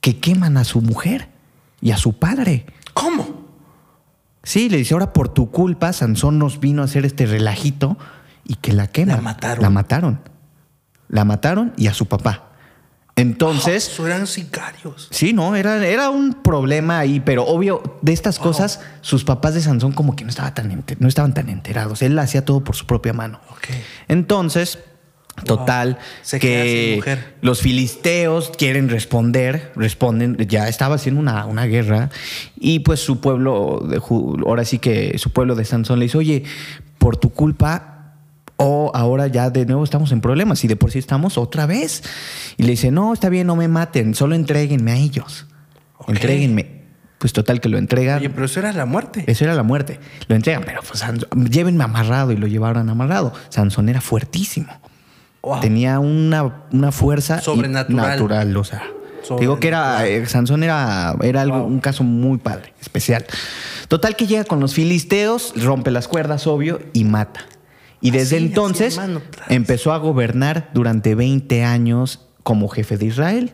que 0.00 0.18
queman 0.18 0.56
a 0.56 0.64
su 0.64 0.80
mujer 0.80 1.28
y 1.80 1.92
a 1.92 1.96
su 1.96 2.14
padre. 2.14 2.66
¿Cómo? 2.92 3.33
Sí, 4.44 4.68
le 4.68 4.76
dice, 4.76 4.94
ahora 4.94 5.12
por 5.12 5.28
tu 5.30 5.50
culpa 5.50 5.92
Sansón 5.92 6.38
nos 6.38 6.60
vino 6.60 6.82
a 6.82 6.84
hacer 6.84 7.04
este 7.04 7.26
relajito 7.26 7.98
y 8.44 8.56
que 8.56 8.72
la 8.72 8.86
quema. 8.86 9.16
La 9.16 9.20
mataron. 9.20 9.62
La 9.62 9.70
mataron. 9.70 10.20
La 11.08 11.24
mataron 11.24 11.72
y 11.76 11.88
a 11.88 11.94
su 11.94 12.06
papá. 12.06 12.50
Entonces. 13.16 13.98
Oh, 13.98 14.06
eran 14.06 14.26
sicarios. 14.26 15.08
Sí, 15.10 15.32
no, 15.32 15.54
era, 15.54 15.84
era 15.86 16.10
un 16.10 16.34
problema 16.34 16.98
ahí, 16.98 17.20
pero 17.20 17.44
obvio, 17.46 17.98
de 18.02 18.12
estas 18.12 18.38
cosas, 18.38 18.80
sus 19.00 19.24
papás 19.24 19.54
de 19.54 19.62
Sansón 19.62 19.92
como 19.92 20.16
que 20.16 20.24
no, 20.24 20.30
estaba 20.30 20.52
tan 20.52 20.84
no 20.98 21.08
estaban 21.08 21.32
tan 21.32 21.48
enterados. 21.48 22.02
Él 22.02 22.18
hacía 22.18 22.44
todo 22.44 22.62
por 22.64 22.76
su 22.76 22.86
propia 22.86 23.12
mano. 23.12 23.40
Entonces, 24.08 24.78
Total, 25.42 25.98
que 26.40 27.02
los 27.40 27.60
filisteos 27.60 28.52
quieren 28.56 28.88
responder, 28.88 29.72
responden, 29.74 30.36
ya 30.48 30.68
estaba 30.68 30.94
haciendo 30.94 31.20
una, 31.20 31.44
una, 31.46 31.66
guerra 31.66 32.10
y 32.56 32.78
pues 32.78 33.00
su 33.00 33.20
pueblo, 33.20 33.84
de, 33.88 34.00
ahora 34.46 34.64
sí 34.64 34.78
que 34.78 35.18
su 35.18 35.30
pueblo 35.30 35.56
de 35.56 35.64
Sansón 35.64 35.98
le 35.98 36.04
dice, 36.04 36.18
oye, 36.18 36.44
por 36.98 37.16
tu 37.16 37.30
culpa, 37.30 37.94
o 38.56 38.92
ahora 38.94 39.26
ya 39.26 39.50
de 39.50 39.66
nuevo 39.66 39.82
estamos 39.82 40.12
en 40.12 40.20
problemas 40.20 40.62
y 40.64 40.68
de 40.68 40.76
por 40.76 40.92
sí 40.92 40.98
estamos 40.98 41.36
otra 41.36 41.66
vez. 41.66 42.02
Y 42.56 42.62
le 42.62 42.70
dice, 42.70 42.90
no, 42.90 43.12
está 43.12 43.28
bien, 43.28 43.46
no 43.46 43.56
me 43.56 43.68
maten, 43.68 44.14
solo 44.14 44.34
entreguenme 44.34 44.92
a 44.92 44.96
ellos. 44.96 45.46
Entréguenme. 46.06 46.84
Pues 47.18 47.32
total 47.32 47.60
que 47.60 47.68
lo 47.68 47.78
entregan. 47.78 48.18
Oye, 48.18 48.28
pero 48.28 48.44
eso 48.44 48.60
era 48.60 48.72
la 48.72 48.84
muerte. 48.84 49.24
Eso 49.26 49.44
era 49.44 49.54
la 49.54 49.62
muerte. 49.62 49.98
Lo 50.28 50.36
entregan, 50.36 50.62
pero 50.64 50.82
pues 50.82 51.02
llévenme 51.50 51.82
amarrado 51.82 52.32
y 52.32 52.36
lo 52.36 52.46
llevaron 52.46 52.88
amarrado. 52.90 53.32
Sansón 53.48 53.88
era 53.88 54.00
fuertísimo. 54.00 54.68
Wow. 55.44 55.60
Tenía 55.60 55.98
una, 56.00 56.64
una 56.72 56.90
fuerza 56.90 57.40
Sobrenatural. 57.40 58.08
natural, 58.10 58.56
o 58.56 58.64
sea. 58.64 58.82
te 59.28 59.34
Digo 59.40 59.60
que 59.60 59.68
era, 59.68 60.06
eh, 60.06 60.24
Sansón 60.26 60.62
era, 60.62 61.14
era 61.22 61.42
algo, 61.42 61.58
Wow. 61.60 61.66
un 61.66 61.80
caso 61.80 62.02
muy 62.04 62.38
padre, 62.38 62.72
especial. 62.80 63.24
Total 63.88 64.16
que 64.16 64.26
llega 64.26 64.44
con 64.44 64.60
los 64.60 64.74
filisteos, 64.74 65.52
rompe 65.62 65.90
las 65.90 66.08
cuerdas, 66.08 66.46
obvio, 66.46 66.80
y 66.94 67.04
mata. 67.04 67.40
Y 68.00 68.10
desde 68.10 68.36
Así, 68.36 68.44
así, 68.44 68.44
entonces 68.46 68.98
atrás. 68.98 69.20
empezó 69.48 69.92
a 69.92 69.98
gobernar 69.98 70.70
durante 70.74 71.14
20 71.14 71.62
años 71.64 72.26
como 72.42 72.68
jefe 72.68 72.96
de 72.98 73.06
Israel. 73.06 73.52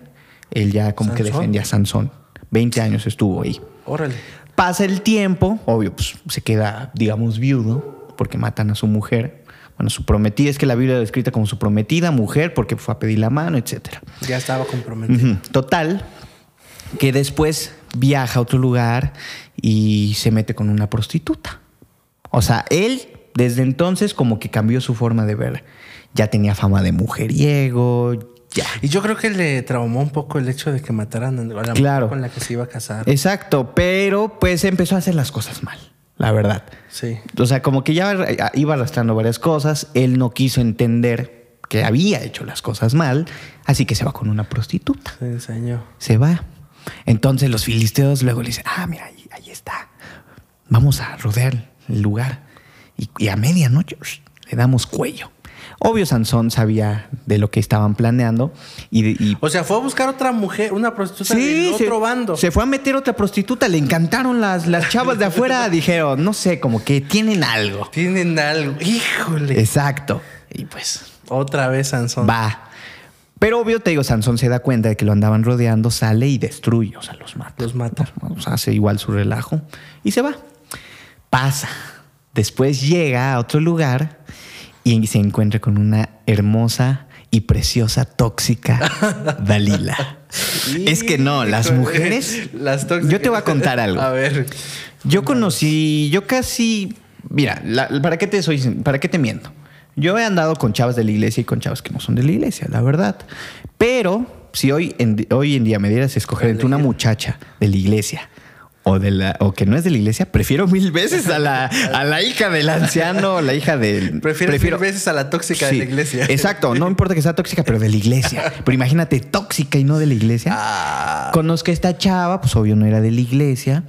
Él 0.51 0.73
ya 0.73 0.95
como 0.95 1.15
que 1.15 1.23
defendía 1.23 1.63
a 1.63 1.65
Sansón. 1.65 2.11
20 2.51 2.81
años 2.81 3.07
estuvo 3.07 3.43
ahí. 3.43 3.61
Órale. 3.87 4.15
Pasa 4.57 4.85
el 4.85 5.03
tiempo, 5.03 5.59
obvio, 5.67 5.95
pues 5.95 6.17
se 6.29 6.41
queda, 6.43 6.91
digamos, 6.95 7.39
viudo, 7.39 8.09
porque 8.17 8.39
matan 8.39 8.71
a 8.71 8.75
su 8.75 8.87
mujer. 8.89 9.40
Bueno, 9.81 9.89
su 9.89 10.05
prometida, 10.05 10.51
es 10.51 10.59
que 10.59 10.67
la 10.67 10.75
Biblia 10.75 10.97
lo 10.97 11.01
descrita 11.01 11.31
como 11.31 11.47
su 11.47 11.59
prometida 11.59 12.11
mujer, 12.11 12.53
porque 12.53 12.77
fue 12.77 12.93
a 12.93 12.99
pedir 12.99 13.19
la 13.19 13.31
mano, 13.31 13.57
etcétera. 13.57 14.03
Ya 14.29 14.37
estaba 14.37 14.67
comprometido. 14.67 15.33
Ujú. 15.33 15.41
Total, 15.53 16.05
que 16.99 17.13
después 17.13 17.73
viaja 17.97 18.41
a 18.41 18.43
otro 18.43 18.59
lugar 18.59 19.15
y 19.57 20.13
se 20.19 20.31
mete 20.33 20.55
con 20.55 20.69
una 20.69 20.91
prostituta. 20.91 21.61
O 22.31 22.43
sea, 22.43 22.67
él 22.69 23.09
desde 23.35 23.63
entonces 23.63 24.13
como 24.13 24.39
que 24.39 24.51
cambió 24.51 24.83
su 24.83 24.95
forma 24.95 25.25
de 25.25 25.35
ver. 25.35 25.65
Ya 26.13 26.27
tenía 26.27 26.55
fama 26.55 26.83
de 26.83 26.93
mujeriego, 26.93 28.19
ya. 28.53 28.67
Y 28.83 28.89
yo 28.89 29.01
creo 29.01 29.17
que 29.17 29.31
le 29.31 29.63
traumó 29.63 30.03
un 30.03 30.11
poco 30.11 30.39
el 30.39 30.47
hecho 30.51 30.71
de 30.73 30.83
que 30.83 30.93
mataran 30.93 31.39
a 31.39 31.43
la 31.45 31.55
mujer 31.55 31.73
Claro. 31.75 32.11
con 32.11 32.21
la 32.21 32.29
que 32.29 32.41
se 32.41 32.53
iba 32.53 32.65
a 32.65 32.69
casar. 32.69 33.09
Exacto, 33.09 33.75
pero 33.75 34.39
pues 34.39 34.63
empezó 34.65 34.97
a 34.97 34.99
hacer 34.99 35.15
las 35.15 35.33
cosas 35.33 35.63
mal, 35.63 35.79
la 36.21 36.33
verdad. 36.33 36.65
Sí. 36.91 37.19
O 37.39 37.47
sea, 37.47 37.62
como 37.62 37.83
que 37.83 37.95
ya 37.95 38.15
iba 38.53 38.75
arrastrando 38.75 39.15
varias 39.15 39.39
cosas, 39.39 39.87
él 39.95 40.19
no 40.19 40.31
quiso 40.31 40.61
entender 40.61 41.57
que 41.71 41.83
había 41.83 42.23
hecho 42.23 42.45
las 42.45 42.61
cosas 42.61 42.93
mal, 42.93 43.27
así 43.65 43.87
que 43.87 43.95
se 43.95 44.05
va 44.05 44.12
con 44.12 44.29
una 44.29 44.45
prostituta. 44.45 45.15
Se 45.19 45.25
enseñó. 45.25 45.83
Se 45.97 46.19
va. 46.19 46.45
Entonces 47.07 47.49
los 47.49 47.65
filisteos 47.65 48.23
luego 48.23 48.43
le 48.43 48.49
dicen, 48.49 48.65
ah, 48.67 48.87
mira, 48.87 49.07
ahí, 49.07 49.29
ahí 49.31 49.50
está. 49.50 49.89
Vamos 50.69 51.00
a 51.00 51.17
rodear 51.17 51.71
el 51.89 52.03
lugar. 52.03 52.43
Y, 52.99 53.09
y 53.17 53.29
a 53.29 53.37
medianoche 53.37 53.97
le 54.50 54.57
damos 54.59 54.87
cuello. 54.87 55.31
Obvio, 55.83 56.05
Sansón 56.05 56.51
sabía 56.51 57.09
de 57.25 57.39
lo 57.39 57.51
que 57.51 57.59
estaban 57.59 57.95
planeando 57.95 58.53
y, 58.91 59.35
O 59.41 59.49
sea, 59.49 59.65
fue 59.65 59.79
a 59.79 59.81
buscar 59.81 60.11
otra 60.11 60.31
mujer, 60.31 60.75
una 60.75 60.95
prostituta 60.95 61.35
del 61.35 61.75
se, 61.75 61.85
otro 61.85 62.01
bando. 62.01 62.37
se 62.37 62.51
fue 62.51 62.63
a 62.63 62.67
meter 62.67 62.97
otra 62.97 63.15
prostituta, 63.17 63.67
le 63.67 63.79
encantaron 63.79 64.43
las, 64.43 64.67
las 64.67 64.91
chavas 64.91 65.19
de 65.19 65.25
afuera, 65.25 65.69
dijeron, 65.71 66.23
no 66.23 66.35
sé, 66.35 66.61
como 66.61 66.85
que 66.85 67.01
tienen 67.01 67.43
algo. 67.43 67.89
Tienen 67.91 68.39
algo. 68.39 68.77
Híjole. 68.79 69.59
Exacto. 69.59 70.21
Y 70.53 70.67
pues 70.67 71.01
Otra 71.29 71.69
vez 71.69 71.89
Sansón. 71.89 72.29
va. 72.29 72.67
Pero 73.39 73.59
obvio, 73.59 73.81
te 73.81 73.89
digo, 73.89 74.05
Sansón 74.05 74.37
se 74.37 74.51
da 74.51 74.59
cuenta 74.59 74.91
de 74.91 74.99
que 74.99 75.07
lo 75.07 75.13
andaban 75.13 75.45
rodeando, 75.45 75.91
sale 75.91 76.29
y 76.29 76.37
destruye, 76.37 76.95
o 76.99 77.03
sea, 77.03 77.15
los 77.15 77.37
mata. 77.37 77.55
Los 77.63 77.75
mata. 77.75 78.07
O 78.29 78.39
sea, 78.39 78.53
hace 78.53 78.75
igual 78.75 78.99
su 78.99 79.13
relajo 79.13 79.63
y 80.05 80.11
se 80.11 80.21
va. 80.21 80.35
Pasa. 81.31 81.71
Después 82.35 82.83
llega 82.83 83.33
a 83.33 83.39
otro 83.39 83.61
lugar 83.61 84.19
y 84.85 85.07
se 85.07 85.19
encuentra 85.19 85.61
con 85.61 85.79
una 85.79 86.09
hermosa 86.27 87.07
y 87.31 87.43
preciosa 87.43 88.05
tóxica 88.05 88.81
Dalila. 89.45 90.19
es 90.87 91.05
que 91.05 91.19
no, 91.19 91.45
las 91.45 91.73
mujeres. 91.73 92.51
Las 92.55 92.87
tóxicas. 92.87 93.13
Yo 93.13 93.21
te 93.21 93.29
voy 93.29 93.39
a 93.39 93.43
contar 93.43 93.79
algo. 93.79 94.01
A 94.01 94.11
ver. 94.11 94.47
Yo 95.05 95.25
conocí, 95.25 96.11
yo 96.11 96.27
casi, 96.27 96.95
mira, 97.29 97.63
la- 97.65 97.89
¿para 98.03 98.17
qué 98.19 98.27
te 98.27 98.43
soy, 98.43 98.59
para 98.83 98.99
qué 99.01 99.09
te 99.09 99.19
miento? 99.19 99.53
Yo 99.97 100.19
he 100.19 100.25
andado 100.25 100.57
con 100.57 100.73
chavas 100.73 100.97
de 100.97 101.05
la 101.05 101.11
iglesia 101.11 101.41
y 101.43 101.45
con 101.45 101.61
chavas 101.61 101.83
que 101.83 101.91
no 101.91 102.01
son 102.01 102.15
de 102.15 102.23
la 102.23 102.33
iglesia, 102.33 102.67
la 102.71 102.81
verdad. 102.81 103.17
Pero 103.79 104.49
si 104.53 104.73
hoy 104.73 104.95
en, 104.99 105.27
hoy 105.31 105.57
en 105.57 105.65
día 105.65 105.79
me 105.79 105.89
dieras 105.89 106.15
a 106.17 106.19
escoger 106.19 106.51
entre 106.51 106.67
una 106.67 106.79
muchacha 106.79 107.39
de 107.61 107.69
la 107.69 107.77
iglesia 107.77 108.29
o 108.83 108.99
de 108.99 109.11
la 109.11 109.37
o 109.41 109.53
que 109.53 109.67
no 109.67 109.77
es 109.77 109.85
de 109.85 109.91
la 109.91 109.99
iglesia, 109.99 110.31
prefiero 110.33 110.67
mil 110.67 110.91
veces 110.91 111.29
a 111.29 111.39
la, 111.39 111.67
a 111.95 112.05
la 112.05 112.23
hija 112.23 112.49
del 112.51 112.69
anciano, 112.69 113.37
o 113.37 113.41
la 113.41 113.55
hija 113.55 113.77
del. 113.77 114.21
Prefiero, 114.23 114.53
mil 114.53 114.77
veces 114.77 115.07
a 115.09 115.13
la 115.13 115.31
tóxica 115.31 115.67
de 115.67 115.75
la 115.75 115.85
iglesia. 115.85 116.27
Exacto, 116.29 116.75
no 116.75 116.89
importa 116.89 117.15
que 117.15 117.23
sea 117.23 117.35
tóxica, 117.35 117.63
pero 117.63 117.79
de 117.79 117.89
la 117.89 117.97
iglesia. 117.97 118.53
Pero 118.65 118.75
imagínate, 118.75 119.21
tóxica 119.21 119.79
y 119.79 119.85
no 119.85 119.99
de 119.99 120.07
la 120.07 120.15
iglesia. 120.15 120.53
Ah, 120.57 121.31
Conozco 121.33 121.71
a 121.71 121.75
esta 121.75 121.97
chava, 121.97 122.41
pues 122.41 122.57
obvio 122.57 122.77
no 122.77 122.87
era 122.87 123.01
de 123.01 123.11
la 123.11 123.21
iglesia. 123.21 123.85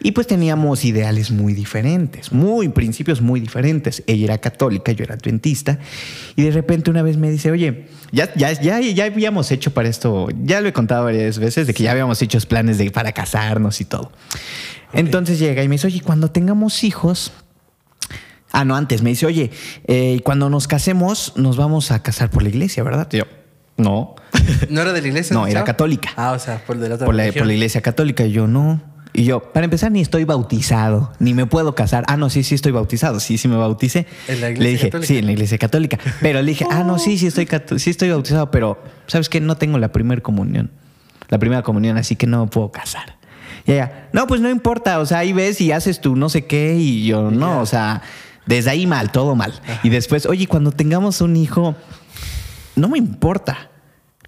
Y 0.00 0.12
pues 0.12 0.26
teníamos 0.26 0.84
ideales 0.84 1.30
muy 1.30 1.54
diferentes, 1.54 2.32
muy 2.32 2.68
principios 2.68 3.20
muy 3.20 3.40
diferentes. 3.40 4.02
Ella 4.06 4.24
era 4.26 4.38
católica, 4.38 4.92
yo 4.92 5.04
era 5.04 5.14
adventista. 5.14 5.78
Y 6.36 6.42
de 6.42 6.50
repente 6.52 6.90
una 6.90 7.02
vez 7.02 7.16
me 7.16 7.30
dice, 7.30 7.50
oye, 7.50 7.88
ya, 8.12 8.32
ya, 8.34 8.52
ya, 8.52 8.80
ya 8.80 9.04
habíamos 9.04 9.50
hecho 9.50 9.72
para 9.72 9.88
esto, 9.88 10.28
ya 10.44 10.60
lo 10.60 10.68
he 10.68 10.72
contado 10.72 11.04
varias 11.04 11.38
veces, 11.38 11.66
de 11.66 11.74
que 11.74 11.82
ya 11.82 11.90
habíamos 11.90 12.22
hecho 12.22 12.38
planes 12.48 12.78
de, 12.78 12.90
para 12.90 13.12
casarnos 13.12 13.80
y 13.80 13.84
todo. 13.84 14.12
Entonces 14.92 15.38
llega 15.38 15.62
y 15.64 15.68
me 15.68 15.74
dice, 15.74 15.88
oye, 15.88 16.00
cuando 16.00 16.30
tengamos 16.30 16.84
hijos, 16.84 17.32
Ah, 18.50 18.64
no, 18.64 18.76
antes 18.76 19.02
me 19.02 19.10
dice, 19.10 19.26
oye, 19.26 19.50
eh, 19.86 20.20
cuando 20.24 20.48
nos 20.48 20.66
casemos, 20.68 21.34
nos 21.36 21.56
vamos 21.56 21.90
a 21.90 22.02
casar 22.02 22.30
por 22.30 22.42
la 22.42 22.48
iglesia, 22.48 22.82
¿verdad? 22.82 23.06
Yo, 23.10 23.24
no. 23.76 24.16
¿No 24.70 24.80
era 24.80 24.92
de 24.92 25.02
la 25.02 25.08
iglesia? 25.08 25.34
No, 25.34 25.46
era 25.46 25.64
católica. 25.64 26.10
Ah, 26.16 26.32
o 26.32 26.38
sea, 26.38 26.64
por 26.66 26.78
de 26.78 26.88
la 26.88 26.94
otra 26.94 27.04
Por 27.04 27.14
la, 27.14 27.30
por 27.32 27.46
la 27.46 27.52
iglesia 27.52 27.82
católica. 27.82 28.24
Y 28.24 28.32
yo, 28.32 28.46
no. 28.46 28.80
Y 29.12 29.24
yo, 29.24 29.40
para 29.52 29.64
empezar, 29.64 29.90
ni 29.90 30.00
estoy 30.00 30.24
bautizado, 30.24 31.12
ni 31.18 31.34
me 31.34 31.46
puedo 31.46 31.74
casar. 31.74 32.04
Ah, 32.08 32.16
no, 32.16 32.30
sí, 32.30 32.42
sí 32.42 32.54
estoy 32.54 32.72
bautizado. 32.72 33.20
Sí, 33.20 33.38
sí 33.38 33.48
me 33.48 33.56
bauticé. 33.56 34.06
¿En 34.28 34.40
la 34.40 34.50
iglesia 34.50 34.62
le 34.62 34.70
dije, 34.70 34.90
católica? 34.90 35.06
sí, 35.06 35.18
en 35.18 35.26
la 35.26 35.32
iglesia 35.32 35.58
católica. 35.58 35.98
Pero 36.20 36.42
le 36.42 36.48
dije, 36.48 36.66
ah, 36.70 36.84
no, 36.84 36.98
sí, 36.98 37.18
sí 37.18 37.26
estoy, 37.26 37.48
sí 37.78 37.90
estoy 37.90 38.10
bautizado, 38.10 38.50
pero 38.50 38.78
¿sabes 39.06 39.28
qué? 39.28 39.40
No 39.40 39.56
tengo 39.56 39.78
la 39.78 39.92
primera 39.92 40.20
comunión. 40.22 40.70
La 41.28 41.38
primera 41.38 41.62
comunión, 41.62 41.96
así 41.96 42.16
que 42.16 42.26
no 42.26 42.44
me 42.44 42.50
puedo 42.50 42.70
casar. 42.70 43.16
Y 43.66 43.72
ella, 43.72 44.08
no, 44.12 44.26
pues 44.26 44.40
no 44.40 44.50
importa. 44.50 44.98
O 44.98 45.06
sea, 45.06 45.18
ahí 45.18 45.32
ves 45.32 45.60
y 45.60 45.72
haces 45.72 46.00
tú 46.00 46.16
no 46.16 46.28
sé 46.28 46.46
qué. 46.46 46.74
Y 46.76 47.06
yo, 47.06 47.30
no, 47.30 47.60
o 47.60 47.66
sea, 47.66 48.02
desde 48.46 48.70
ahí 48.70 48.86
mal, 48.86 49.12
todo 49.12 49.34
mal. 49.34 49.52
Y 49.82 49.90
después, 49.90 50.26
oye, 50.26 50.46
cuando 50.46 50.72
tengamos 50.72 51.20
un 51.20 51.36
hijo, 51.36 51.74
no 52.76 52.88
me 52.88 52.98
importa, 52.98 53.70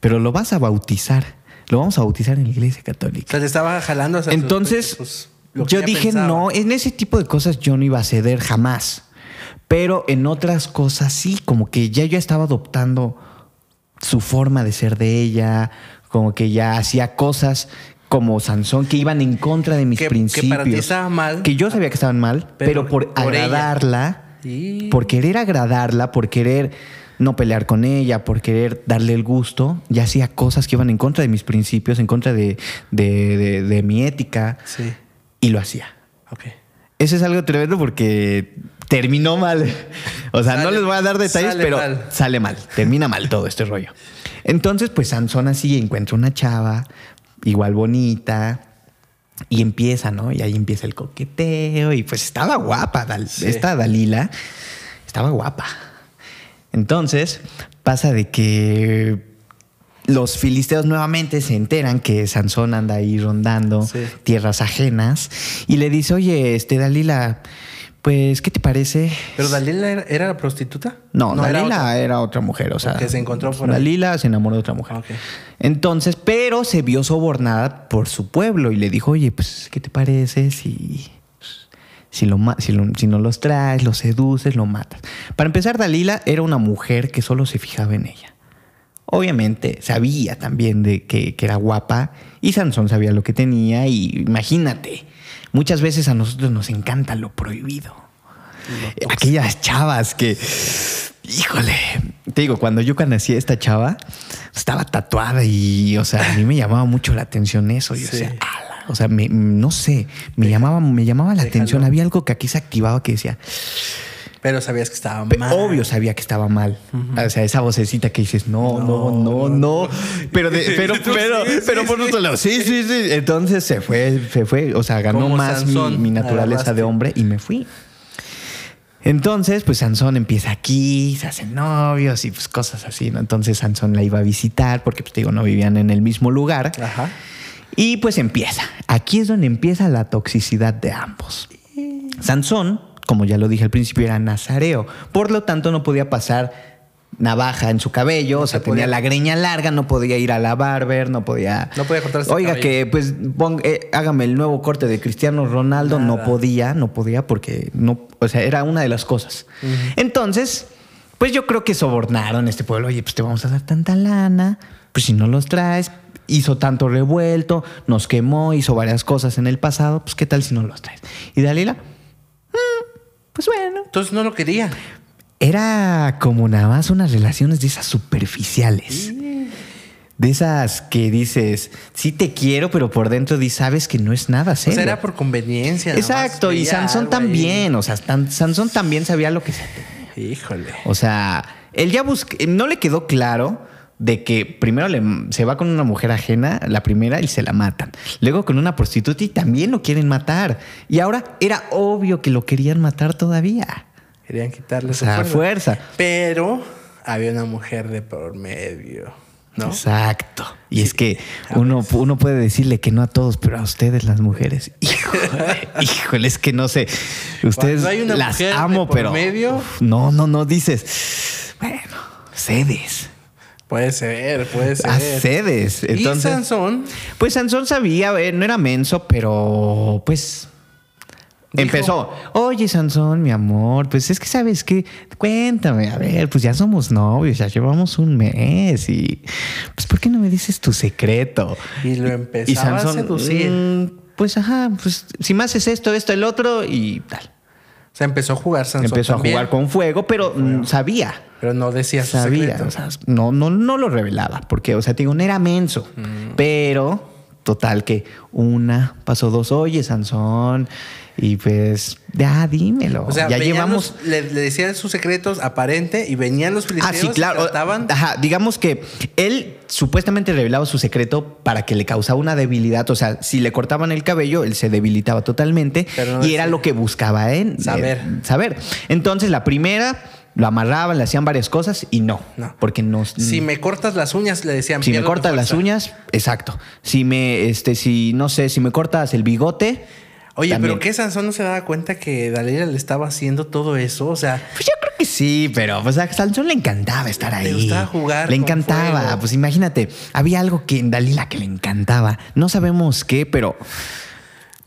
pero 0.00 0.18
lo 0.18 0.32
vas 0.32 0.52
a 0.52 0.58
bautizar. 0.58 1.39
Lo 1.70 1.78
vamos 1.78 1.96
a 1.98 2.02
bautizar 2.02 2.36
en 2.38 2.44
la 2.44 2.50
iglesia 2.50 2.82
O 2.82 2.84
católica. 2.84 3.30
sea, 3.30 3.40
te 3.40 3.46
estaba 3.46 3.80
jalando 3.80 4.18
hacia 4.18 4.32
Entonces, 4.32 4.94
pues, 4.96 5.28
lo 5.54 5.64
que 5.66 5.74
yo 5.76 5.82
dije, 5.82 6.04
pensaba. 6.08 6.26
no, 6.26 6.50
en 6.50 6.72
ese 6.72 6.90
tipo 6.90 7.16
de 7.18 7.24
cosas 7.24 7.58
yo 7.58 7.76
no 7.76 7.84
iba 7.84 7.98
a 7.98 8.04
ceder 8.04 8.40
jamás. 8.40 9.04
Pero 9.68 10.04
en 10.08 10.26
otras 10.26 10.66
cosas 10.68 11.12
sí, 11.12 11.38
como 11.44 11.70
que 11.70 11.90
ya 11.90 12.04
yo 12.04 12.18
estaba 12.18 12.44
adoptando 12.44 13.16
su 14.00 14.20
forma 14.20 14.64
de 14.64 14.72
ser 14.72 14.98
de 14.98 15.20
ella, 15.22 15.70
como 16.08 16.34
que 16.34 16.50
ya 16.50 16.76
hacía 16.76 17.14
cosas 17.14 17.68
como 18.08 18.40
Sansón 18.40 18.86
que 18.86 18.96
iban 18.96 19.20
en 19.20 19.36
contra 19.36 19.76
de 19.76 19.86
mis 19.86 19.98
Que- 19.98 20.06
que 20.06 20.10
principios. 20.10 20.50
para 20.50 20.64
ti 20.64 20.74
estaba 20.74 21.08
mal. 21.08 21.42
Que 21.42 21.54
yo 21.54 21.70
sabía 21.70 21.88
que 21.88 21.94
estaban 21.94 22.18
mal, 22.18 22.48
Pero 22.58 22.70
pero, 22.82 22.88
por, 22.88 23.12
agradarla, 23.14 24.22
Y- 24.42 24.88
por 24.88 25.06
querer 25.06 25.36
agradarla, 25.36 26.10
por 26.10 26.28
querer 26.28 26.72
no 27.20 27.36
pelear 27.36 27.66
con 27.66 27.84
ella, 27.84 28.24
por 28.24 28.40
querer 28.42 28.82
darle 28.86 29.14
el 29.14 29.22
gusto, 29.22 29.80
ya 29.88 30.02
hacía 30.02 30.26
cosas 30.26 30.66
que 30.66 30.74
iban 30.74 30.90
en 30.90 30.98
contra 30.98 31.22
de 31.22 31.28
mis 31.28 31.44
principios, 31.44 31.98
en 32.00 32.06
contra 32.08 32.32
de, 32.32 32.56
de- 32.90 33.36
de- 33.36 33.62
de 33.62 33.82
mi 33.84 34.02
ética, 34.04 34.58
Sí. 34.64 34.92
y 35.40 35.50
lo 35.50 35.60
hacía. 35.60 35.86
Ok. 36.30 36.40
Eso 36.98 37.14
es 37.16 37.22
algo 37.22 37.44
tremendo 37.44 37.78
porque 37.78 38.54
terminó 38.88 39.36
mal. 39.36 39.64
O 40.32 40.42
sea, 40.44 40.56
no 40.62 40.70
les 40.70 40.82
voy 40.82 40.96
a 40.96 41.02
dar 41.02 41.18
detalles, 41.18 41.50
sale 41.52 41.64
pero 41.64 41.76
mal. 41.78 42.04
sale 42.10 42.38
mal. 42.40 42.56
Termina 42.76 43.08
mal 43.08 43.28
todo 43.28 43.46
este 43.48 43.64
rollo. 43.64 43.92
Entonces, 44.44 44.88
pues 44.90 45.08
Sansón 45.08 45.48
así 45.48 45.76
encuentra 45.76 46.14
una 46.16 46.32
chava, 46.32 46.84
igual 47.44 47.74
bonita, 47.74 48.60
y 49.48 49.60
empieza, 49.60 50.10
¿no? 50.12 50.30
Y 50.32 50.40
ahí 50.42 50.54
empieza 50.54 50.86
el 50.86 50.94
coqueteo, 50.94 51.92
y 51.92 52.04
pues 52.04 52.22
estaba 52.22 52.56
guapa. 52.56 53.06
Dal- 53.06 53.26
Sí. 53.28 53.46
Esta 53.46 53.74
Dalila 53.74 54.30
estaba 55.06 55.30
guapa. 55.30 55.66
Entonces, 56.72 57.40
pasa 57.82 58.12
de 58.12 58.28
que 58.30 59.28
los 60.06 60.38
filisteos 60.38 60.86
nuevamente 60.86 61.40
se 61.40 61.54
enteran 61.56 62.00
que 62.00 62.26
Sansón 62.26 62.74
anda 62.74 62.94
ahí 62.96 63.18
rondando 63.18 63.82
Sí. 63.82 64.00
tierras 64.24 64.60
ajenas 64.60 65.30
y 65.66 65.76
le 65.76 65.90
dice, 65.90 66.14
oye, 66.14 66.54
este 66.56 66.78
Dalila, 66.78 67.42
pues, 68.02 68.40
¿qué 68.42 68.50
te 68.50 68.60
parece? 68.60 69.12
¿Pero 69.36 69.48
Dalila 69.50 69.90
era, 69.90 70.02
era 70.08 70.26
la 70.28 70.36
prostituta? 70.36 70.96
No, 71.12 71.36
Dalila 71.36 71.64
otra. 71.66 71.98
era 71.98 72.20
otra 72.20 72.40
mujer, 72.40 72.72
o 72.72 72.78
sea. 72.78 72.94
Que 72.94 73.08
se 73.08 73.18
encontró 73.18 73.50
por 73.52 73.68
ahí. 73.68 73.74
Dalila 73.76 74.16
se 74.18 74.26
enamoró 74.28 74.56
de 74.56 74.60
otra 74.60 74.74
mujer. 74.74 74.96
Ok. 74.96 75.04
Entonces, 75.58 76.16
pero 76.16 76.64
se 76.64 76.82
vio 76.82 77.04
sobornada 77.04 77.88
por 77.88 78.08
su 78.08 78.30
pueblo 78.30 78.72
y 78.72 78.76
le 78.76 78.88
dijo, 78.90 79.10
oye, 79.12 79.30
pues, 79.32 79.68
¿qué 79.70 79.80
te 79.80 79.90
parece 79.90 80.50
si, 80.50 81.10
si, 82.10 82.26
lo, 82.26 82.38
ma- 82.38 82.56
si, 82.58 82.72
lo- 82.72 82.92
si 82.96 83.06
no 83.06 83.18
los 83.18 83.40
traes, 83.40 83.82
los 83.84 83.98
seduces, 83.98 84.56
lo 84.56 84.66
matas? 84.66 85.00
Para 85.36 85.46
empezar, 85.48 85.78
Dalila 85.78 86.20
era 86.26 86.42
una 86.42 86.58
mujer 86.58 87.10
que 87.10 87.22
solo 87.22 87.46
se 87.46 87.58
fijaba 87.58 87.94
en 87.94 88.06
ella. 88.06 88.34
Obviamente 89.06 89.78
sabía 89.82 90.38
también 90.38 90.82
de 90.84 91.04
que, 91.06 91.34
que 91.34 91.44
era 91.46 91.56
guapa 91.56 92.12
y 92.40 92.52
Sansón 92.52 92.88
sabía 92.88 93.10
lo 93.12 93.22
que 93.24 93.32
tenía 93.32 93.86
y 93.88 94.06
imagínate, 94.26 95.04
muchas 95.52 95.80
veces 95.80 96.06
a 96.08 96.14
nosotros 96.14 96.50
nos 96.52 96.68
encanta 96.70 97.16
lo 97.16 97.32
prohibido. 97.32 97.94
Aquellas 99.10 99.60
chavas 99.60 100.14
que, 100.14 100.36
Híjole, 101.24 101.74
te 102.34 102.42
digo, 102.42 102.56
cuando 102.56 102.80
yo 102.82 102.94
conocí 102.96 103.34
a 103.34 103.38
esta 103.38 103.58
chava, 103.58 103.96
estaba 104.54 104.84
tatuada 104.84 105.44
y, 105.44 105.96
o 105.98 106.04
sea, 106.04 106.32
a 106.32 106.36
mí 106.36 106.44
me 106.44 106.56
llamaba 106.56 106.84
mucho 106.84 107.14
la 107.14 107.22
atención 107.22 107.70
eso. 107.70 107.94
Yo 107.94 108.06
Sí. 108.06 108.12
decía, 108.18 108.36
"Ala", 108.40 108.69
o 108.90 108.94
sea, 108.94 109.08
me- 109.08 109.28
no 109.28 109.70
sé, 109.70 110.06
me 110.36 110.48
llamaba, 110.50 110.80
me 110.80 111.04
llamaba 111.04 111.30
la 111.34 111.44
Déjalo. 111.44 111.48
atención. 111.62 111.84
Había 111.84 112.02
algo 112.02 112.24
que 112.24 112.32
aquí 112.32 112.48
se 112.48 112.58
activaba 112.58 113.02
que 113.02 113.12
decía, 113.12 113.38
Pero 114.42 114.62
sabías 114.62 114.88
que 114.88 114.94
estaba 114.94 115.26
mal. 115.26 115.52
Obvio 115.52 115.84
sabía 115.84 116.14
que 116.14 116.22
estaba 116.22 116.48
mal. 116.48 116.78
O 117.22 117.28
sea, 117.28 117.44
esa 117.44 117.60
vocecita 117.60 118.08
que 118.08 118.22
dices, 118.22 118.46
no, 118.48 118.78
no, 118.80 119.10
no, 119.10 119.50
no. 119.50 119.88
Pero, 120.32 120.50
de- 120.50 120.72
pero, 120.78 120.94
Tú 121.00 121.10
pero, 121.12 121.44
sí, 121.44 121.58
pero 121.66 121.82
sí, 121.82 121.86
por 121.86 121.96
sí. 121.98 122.02
otro 122.04 122.20
lado, 122.20 122.36
sí, 122.38 122.62
sí, 122.62 122.82
sí. 122.84 123.08
Entonces 123.10 123.64
se 123.64 123.82
fue, 123.82 124.18
se 124.32 124.46
fue. 124.46 124.74
O 124.74 124.82
sea, 124.82 125.02
ganó 125.02 125.20
Como 125.20 125.36
más 125.36 125.66
mi, 125.66 125.74
mi 125.98 126.10
naturaleza 126.10 126.42
agarraste. 126.62 126.74
de 126.74 126.82
hombre 126.82 127.12
y 127.16 127.24
me 127.24 127.38
fui. 127.38 127.66
Entonces, 129.02 129.62
pues 129.64 129.78
Sansón 129.78 130.16
empieza 130.18 130.50
aquí, 130.50 131.16
se 131.18 131.26
hacen 131.26 131.54
novios 131.54 132.24
y 132.26 132.30
pues 132.32 132.48
cosas 132.48 132.84
así, 132.84 133.10
¿no? 133.10 133.18
Entonces 133.18 133.58
Sansón 133.58 133.94
la 133.94 134.02
iba 134.02 134.18
a 134.18 134.22
visitar 134.22 134.84
porque, 134.84 135.02
pues 135.02 135.14
te 135.14 135.20
digo, 135.22 135.32
no 135.32 135.42
vivían 135.42 135.78
en 135.78 135.88
el 135.90 136.02
mismo 136.02 136.30
lugar. 136.30 136.72
Ajá. 136.82 137.10
Y 137.76 137.98
pues 137.98 138.18
empieza. 138.18 138.62
Aquí 138.86 139.20
es 139.20 139.28
donde 139.28 139.46
empieza 139.46 139.88
la 139.88 140.06
toxicidad 140.06 140.74
de 140.74 140.92
ambos. 140.92 141.48
Sansón, 142.20 142.80
como 143.06 143.24
ya 143.24 143.38
lo 143.38 143.48
dije 143.48 143.64
al 143.64 143.70
principio, 143.70 144.04
era 144.04 144.18
nazareo. 144.18 144.86
Por 145.12 145.30
lo 145.30 145.42
tanto, 145.42 145.72
no 145.72 145.82
podía 145.82 146.10
pasar 146.10 146.70
navaja 147.18 147.70
en 147.70 147.80
su 147.80 147.90
cabello. 147.90 148.40
o 148.40 148.46
sea, 148.46 148.60
se 148.60 148.64
tenía 148.64 148.86
la 148.86 149.00
greña 149.00 149.36
larga, 149.36 149.70
no 149.70 149.86
podía 149.86 150.16
ir 150.16 150.32
a 150.32 150.38
la 150.38 150.54
barber, 150.54 151.10
no 151.10 151.24
podía. 151.24 151.70
No 151.76 151.84
podía 151.84 152.02
cortarse 152.02 152.32
Oiga, 152.32 152.56
que 152.56 152.86
pues 152.86 153.14
eh, 153.62 153.90
hágame 153.92 154.24
el 154.24 154.34
nuevo 154.34 154.62
corte 154.62 154.86
de 154.86 155.00
Cristiano 155.00 155.46
Ronaldo. 155.46 155.98
No 155.98 156.22
podía, 156.24 156.74
no 156.74 156.92
podía 156.92 157.26
porque 157.26 157.70
no. 157.74 158.08
O 158.18 158.28
sea, 158.28 158.42
era 158.42 158.64
una 158.64 158.80
de 158.80 158.88
las 158.88 159.04
cosas. 159.04 159.46
Entonces, 159.96 160.68
pues 161.18 161.32
yo 161.32 161.46
creo 161.46 161.64
que 161.64 161.74
sobornaron 161.74 162.48
este 162.48 162.64
pueblo. 162.64 162.88
Oye, 162.88 163.02
pues 163.02 163.14
te 163.14 163.22
vamos 163.22 163.44
a 163.44 163.48
dar 163.48 163.60
tanta 163.60 163.94
lana. 163.94 164.58
Pues 164.92 165.04
si 165.04 165.12
no 165.12 165.26
los 165.26 165.46
traes, 165.46 165.90
hizo 166.30 166.56
tanto 166.58 166.88
revuelto, 166.88 167.64
nos 167.86 168.08
quemó, 168.08 168.54
hizo 168.54 168.74
varias 168.74 169.04
cosas 169.04 169.36
en 169.38 169.46
el 169.46 169.58
pasado. 169.58 170.02
Pues 170.04 170.14
qué 170.14 170.26
tal 170.26 170.42
si 170.42 170.54
no 170.54 170.62
los 170.62 170.80
traes. 170.82 171.00
Y 171.34 171.42
Dalila, 171.42 171.74
"Mm, 171.74 172.56
pues 173.32 173.46
bueno. 173.46 173.82
Entonces 173.84 174.12
no 174.12 174.22
lo 174.24 174.34
quería. 174.34 174.70
Era 175.38 176.18
como 176.20 176.48
nada 176.48 176.68
más 176.68 176.90
unas 176.90 177.12
relaciones 177.12 177.60
de 177.60 177.66
esas 177.68 177.86
superficiales. 177.86 179.12
De 180.18 180.28
esas 180.28 180.82
que 180.82 181.10
dices, 181.10 181.70
sí 181.94 182.12
te 182.12 182.34
quiero, 182.34 182.70
pero 182.70 182.90
por 182.90 183.08
dentro 183.08 183.38
dices, 183.38 183.56
sabes 183.56 183.88
que 183.88 183.98
no 183.98 184.12
es 184.12 184.28
nada 184.28 184.52
O 184.52 184.56
serio. 184.56 184.74
sea, 184.74 184.82
era 184.82 185.00
por 185.00 185.14
conveniencia. 185.14 185.94
Exacto, 185.94 186.52
y 186.52 186.66
Sansón 186.66 187.04
ahí. 187.04 187.10
también, 187.10 187.74
o 187.74 187.82
sea, 187.82 187.96
Sansón 187.96 188.68
también 188.68 189.06
sabía 189.06 189.30
lo 189.30 189.42
que 189.42 189.52
se 189.52 189.62
Híjole. 190.20 190.74
O 190.84 190.94
sea, 190.94 191.42
él 191.72 191.90
ya 191.90 192.02
busca, 192.02 192.36
no 192.46 192.66
le 192.66 192.78
quedó 192.78 193.06
claro 193.06 193.66
de 194.00 194.24
que 194.24 194.46
primero 194.46 194.88
le- 194.88 195.02
se 195.30 195.44
va 195.44 195.56
con 195.56 195.68
una 195.68 195.84
mujer 195.84 196.10
ajena, 196.10 196.58
la 196.66 196.82
primera, 196.82 197.20
y 197.20 197.28
se 197.28 197.42
la 197.42 197.52
matan. 197.52 197.92
Luego 198.20 198.44
con 198.46 198.58
una 198.58 198.74
prostituta 198.74 199.22
y 199.22 199.28
también 199.28 199.70
lo 199.70 199.82
quieren 199.82 200.08
matar. 200.08 200.58
Y 200.88 200.98
ahora 201.00 201.36
era 201.38 201.64
obvio 201.70 202.22
que 202.22 202.30
lo 202.30 202.44
querían 202.46 202.80
matar 202.80 203.12
todavía. 203.14 203.84
Querían 204.26 204.50
quitarle 204.50 204.94
su 204.94 205.04
fuerza. 205.26 205.78
Pero 205.98 206.62
había 207.04 207.30
una 207.30 207.44
mujer 207.44 207.88
de 207.88 208.00
por 208.02 208.34
medio. 208.36 209.12
¿No? 209.56 209.66
Exacto. 209.66 210.46
Y 210.70 210.80
es 210.80 210.94
que 210.94 211.18
uno, 211.56 211.84
uno 211.92 212.16
puede 212.16 212.36
decirle 212.38 212.80
que 212.80 212.92
no 212.92 213.02
a 213.02 213.08
todos, 213.08 213.36
pero 213.36 213.58
a 213.58 213.62
ustedes 213.62 214.04
las 214.04 214.20
mujeres. 214.20 214.70
Híjole, 214.80 215.68
híjole, 215.80 216.28
es 216.28 216.38
que 216.38 216.52
no 216.54 216.68
sé. 216.68 216.86
Ustedes 217.42 217.82
Cuando 217.82 217.88
hay 217.88 218.00
una 218.00 218.14
las 218.16 218.28
mujer 218.34 218.46
de 218.54 218.58
amo, 218.58 218.86
por 218.86 218.96
pero 218.96 219.12
medio. 219.12 219.60
no, 219.80 220.10
no, 220.12 220.26
no 220.26 220.44
dices. 220.46 221.54
Bueno, 221.60 221.96
cedes. 222.32 223.10
Puede 223.70 223.90
ser, 223.92 224.46
puede 224.48 224.76
ser. 224.76 225.00
Cedes. 225.20 225.82
y 225.84 225.92
Entonces, 225.92 226.22
Sansón 226.30 226.84
pues 227.16 227.32
Sansón 227.34 227.66
sabía, 227.66 228.12
eh, 228.20 228.32
no 228.32 228.44
era 228.44 228.58
menso, 228.58 229.06
pero 229.08 230.02
pues 230.04 230.48
Dijo- 231.52 231.62
empezó. 231.62 232.10
Oye, 232.34 232.68
Sansón, 232.68 233.22
mi 233.22 233.30
amor, 233.30 233.88
pues 233.88 234.10
es 234.10 234.20
que 234.20 234.26
sabes 234.26 234.62
que, 234.64 234.84
cuéntame, 235.18 235.88
a 235.90 235.98
ver, 235.98 236.28
pues 236.28 236.42
ya 236.42 236.52
somos 236.52 236.90
novios, 236.92 237.38
ya 237.38 237.46
llevamos 237.48 237.98
un 237.98 238.16
mes 238.16 238.88
y 238.88 239.22
pues 239.74 239.86
¿por 239.86 239.98
qué 240.00 240.08
no 240.10 240.18
me 240.18 240.28
dices 240.30 240.60
tu 240.60 240.72
secreto? 240.72 241.56
y 241.84 241.94
lo 241.96 242.08
empezaba 242.08 242.76
a 242.78 242.92
seducir. 242.92 243.50
"Mm, 243.50 243.90
pues 244.16 244.36
ajá, 244.36 244.70
pues 244.82 245.06
si 245.20 245.32
me 245.34 245.44
haces 245.44 245.66
esto, 245.68 245.94
esto, 245.94 246.12
el 246.12 246.24
otro 246.24 246.62
y 246.64 247.00
tal. 247.08 247.30
O 247.92 247.96
sea, 248.00 248.04
empezó 248.06 248.34
a 248.34 248.36
jugar 248.36 248.66
Sansón. 248.66 248.86
Empezó 248.86 249.14
también, 249.14 249.34
a 249.34 249.38
jugar 249.40 249.50
con 249.50 249.68
fuego, 249.68 250.06
pero 250.06 250.34
sabía. 250.64 251.14
Pero 251.40 251.54
no 251.54 251.72
decía 251.72 252.04
su 252.04 252.12
Sabía, 252.18 252.42
secreto. 252.58 252.64
o 252.68 252.70
sea, 252.70 252.88
no, 253.06 253.32
no, 253.32 253.50
no 253.50 253.76
lo 253.78 253.88
revelaba, 253.88 254.40
porque, 254.48 254.74
o 254.74 254.82
sea, 254.82 254.94
te 254.94 255.02
digo, 255.02 255.14
no 255.14 255.22
era 255.22 255.38
menso, 255.38 255.88
Mm. 255.96 256.34
pero 256.36 257.09
total 257.42 257.84
que 257.84 258.04
una 258.32 258.96
pasó 259.04 259.30
dos, 259.30 259.50
oye, 259.52 259.82
Sansón, 259.82 260.68
y 261.16 261.36
pues, 261.36 261.98
ya 262.14 262.46
dímelo. 262.46 263.04
O 263.06 263.12
sea, 263.12 263.28
ya 263.28 263.36
llevamos. 263.38 263.94
los- 263.98 264.06
le, 264.08 264.22
le 264.22 264.40
decían 264.40 264.74
sus 264.74 264.90
secretos 264.92 265.38
aparente 265.40 266.06
y 266.08 266.14
venían 266.14 266.54
los 266.54 266.64
Ah, 266.64 266.68
filisteos 266.68 266.98
sí, 267.00 267.08
claro. 267.08 267.42
y. 267.42 267.86
Ajá, 267.90 268.16
digamos 268.20 268.56
que 268.58 268.82
él 269.16 269.56
supuestamente 269.66 270.32
revelaba 270.32 270.64
su 270.64 270.78
secreto 270.78 271.38
para 271.42 271.66
que 271.66 271.74
le 271.74 271.84
causaba 271.84 272.18
una 272.18 272.36
debilidad. 272.36 272.88
O 272.90 272.94
sea, 272.96 273.22
si 273.22 273.40
le 273.40 273.52
cortaban 273.52 273.92
el 273.92 274.02
cabello, 274.02 274.44
él 274.44 274.54
se 274.54 274.70
debilitaba 274.70 275.22
totalmente. 275.22 275.86
No 276.06 276.24
y 276.24 276.34
era 276.34 276.46
lo 276.46 276.62
que 276.62 276.72
buscaba 276.72 277.34
en 277.34 277.60
Saber. 277.60 278.00
saber. 278.22 278.56
Entonces, 278.88 279.28
la 279.30 279.44
primera 279.44 280.02
lo 280.34 280.46
amarraban, 280.46 280.96
le 280.98 281.04
hacían 281.04 281.24
varias 281.24 281.48
cosas 281.48 281.86
y 281.90 282.00
no. 282.00 282.20
No. 282.36 282.54
Porque 282.58 282.82
no. 282.82 283.04
Si 283.04 283.40
me 283.40 283.58
cortas 283.60 283.94
las 283.96 284.14
uñas, 284.14 284.44
le 284.44 284.52
decían. 284.52 284.82
Si 284.82 284.90
me 284.90 284.94
"Pierdo 284.94 285.06
tu 285.06 285.12
cortas 285.12 285.34
las 285.34 285.48
fuerza". 285.48 285.56
uñas, 285.60 285.92
exacto. 286.12 286.58
Si 286.82 287.04
me, 287.04 287.48
este, 287.48 287.74
si, 287.74 288.12
no 288.14 288.28
sé, 288.28 288.48
si 288.48 288.60
me 288.60 288.70
cortas 288.70 289.12
el 289.14 289.22
bigote. 289.22 289.84
Oye, 290.36 290.50
también. 290.52 290.74
pero 290.74 290.80
¿qué 290.80 290.92
Sansón 290.92 291.26
no 291.26 291.32
se 291.32 291.42
daba 291.42 291.64
cuenta 291.64 291.96
que 291.96 292.30
Dalila 292.30 292.64
le 292.64 292.76
estaba 292.76 293.06
haciendo 293.08 293.46
todo 293.48 293.76
eso? 293.76 294.08
O 294.08 294.16
sea, 294.16 294.40
Pues 294.54 294.64
yo 294.64 294.72
creo 294.80 294.92
que 294.96 295.04
sí, 295.04 295.50
pero 295.54 295.82
pues 295.82 295.98
a 295.98 296.10
Sansón 296.10 296.46
le 296.46 296.54
encantaba 296.54 297.10
estar 297.10 297.34
ahí. 297.34 297.52
gustaba 297.52 297.86
jugar 297.86 298.30
Le 298.30 298.36
encantaba. 298.36 299.00
fuego. 299.02 299.18
Pues 299.18 299.32
imagínate, 299.32 299.88
había 300.12 300.40
algo 300.40 300.64
que 300.64 300.78
en 300.78 300.90
Dalila 300.92 301.28
que 301.28 301.38
le 301.38 301.44
encantaba. 301.44 302.18
No 302.36 302.48
sabemos 302.48 303.04
qué, 303.04 303.26
pero. 303.26 303.58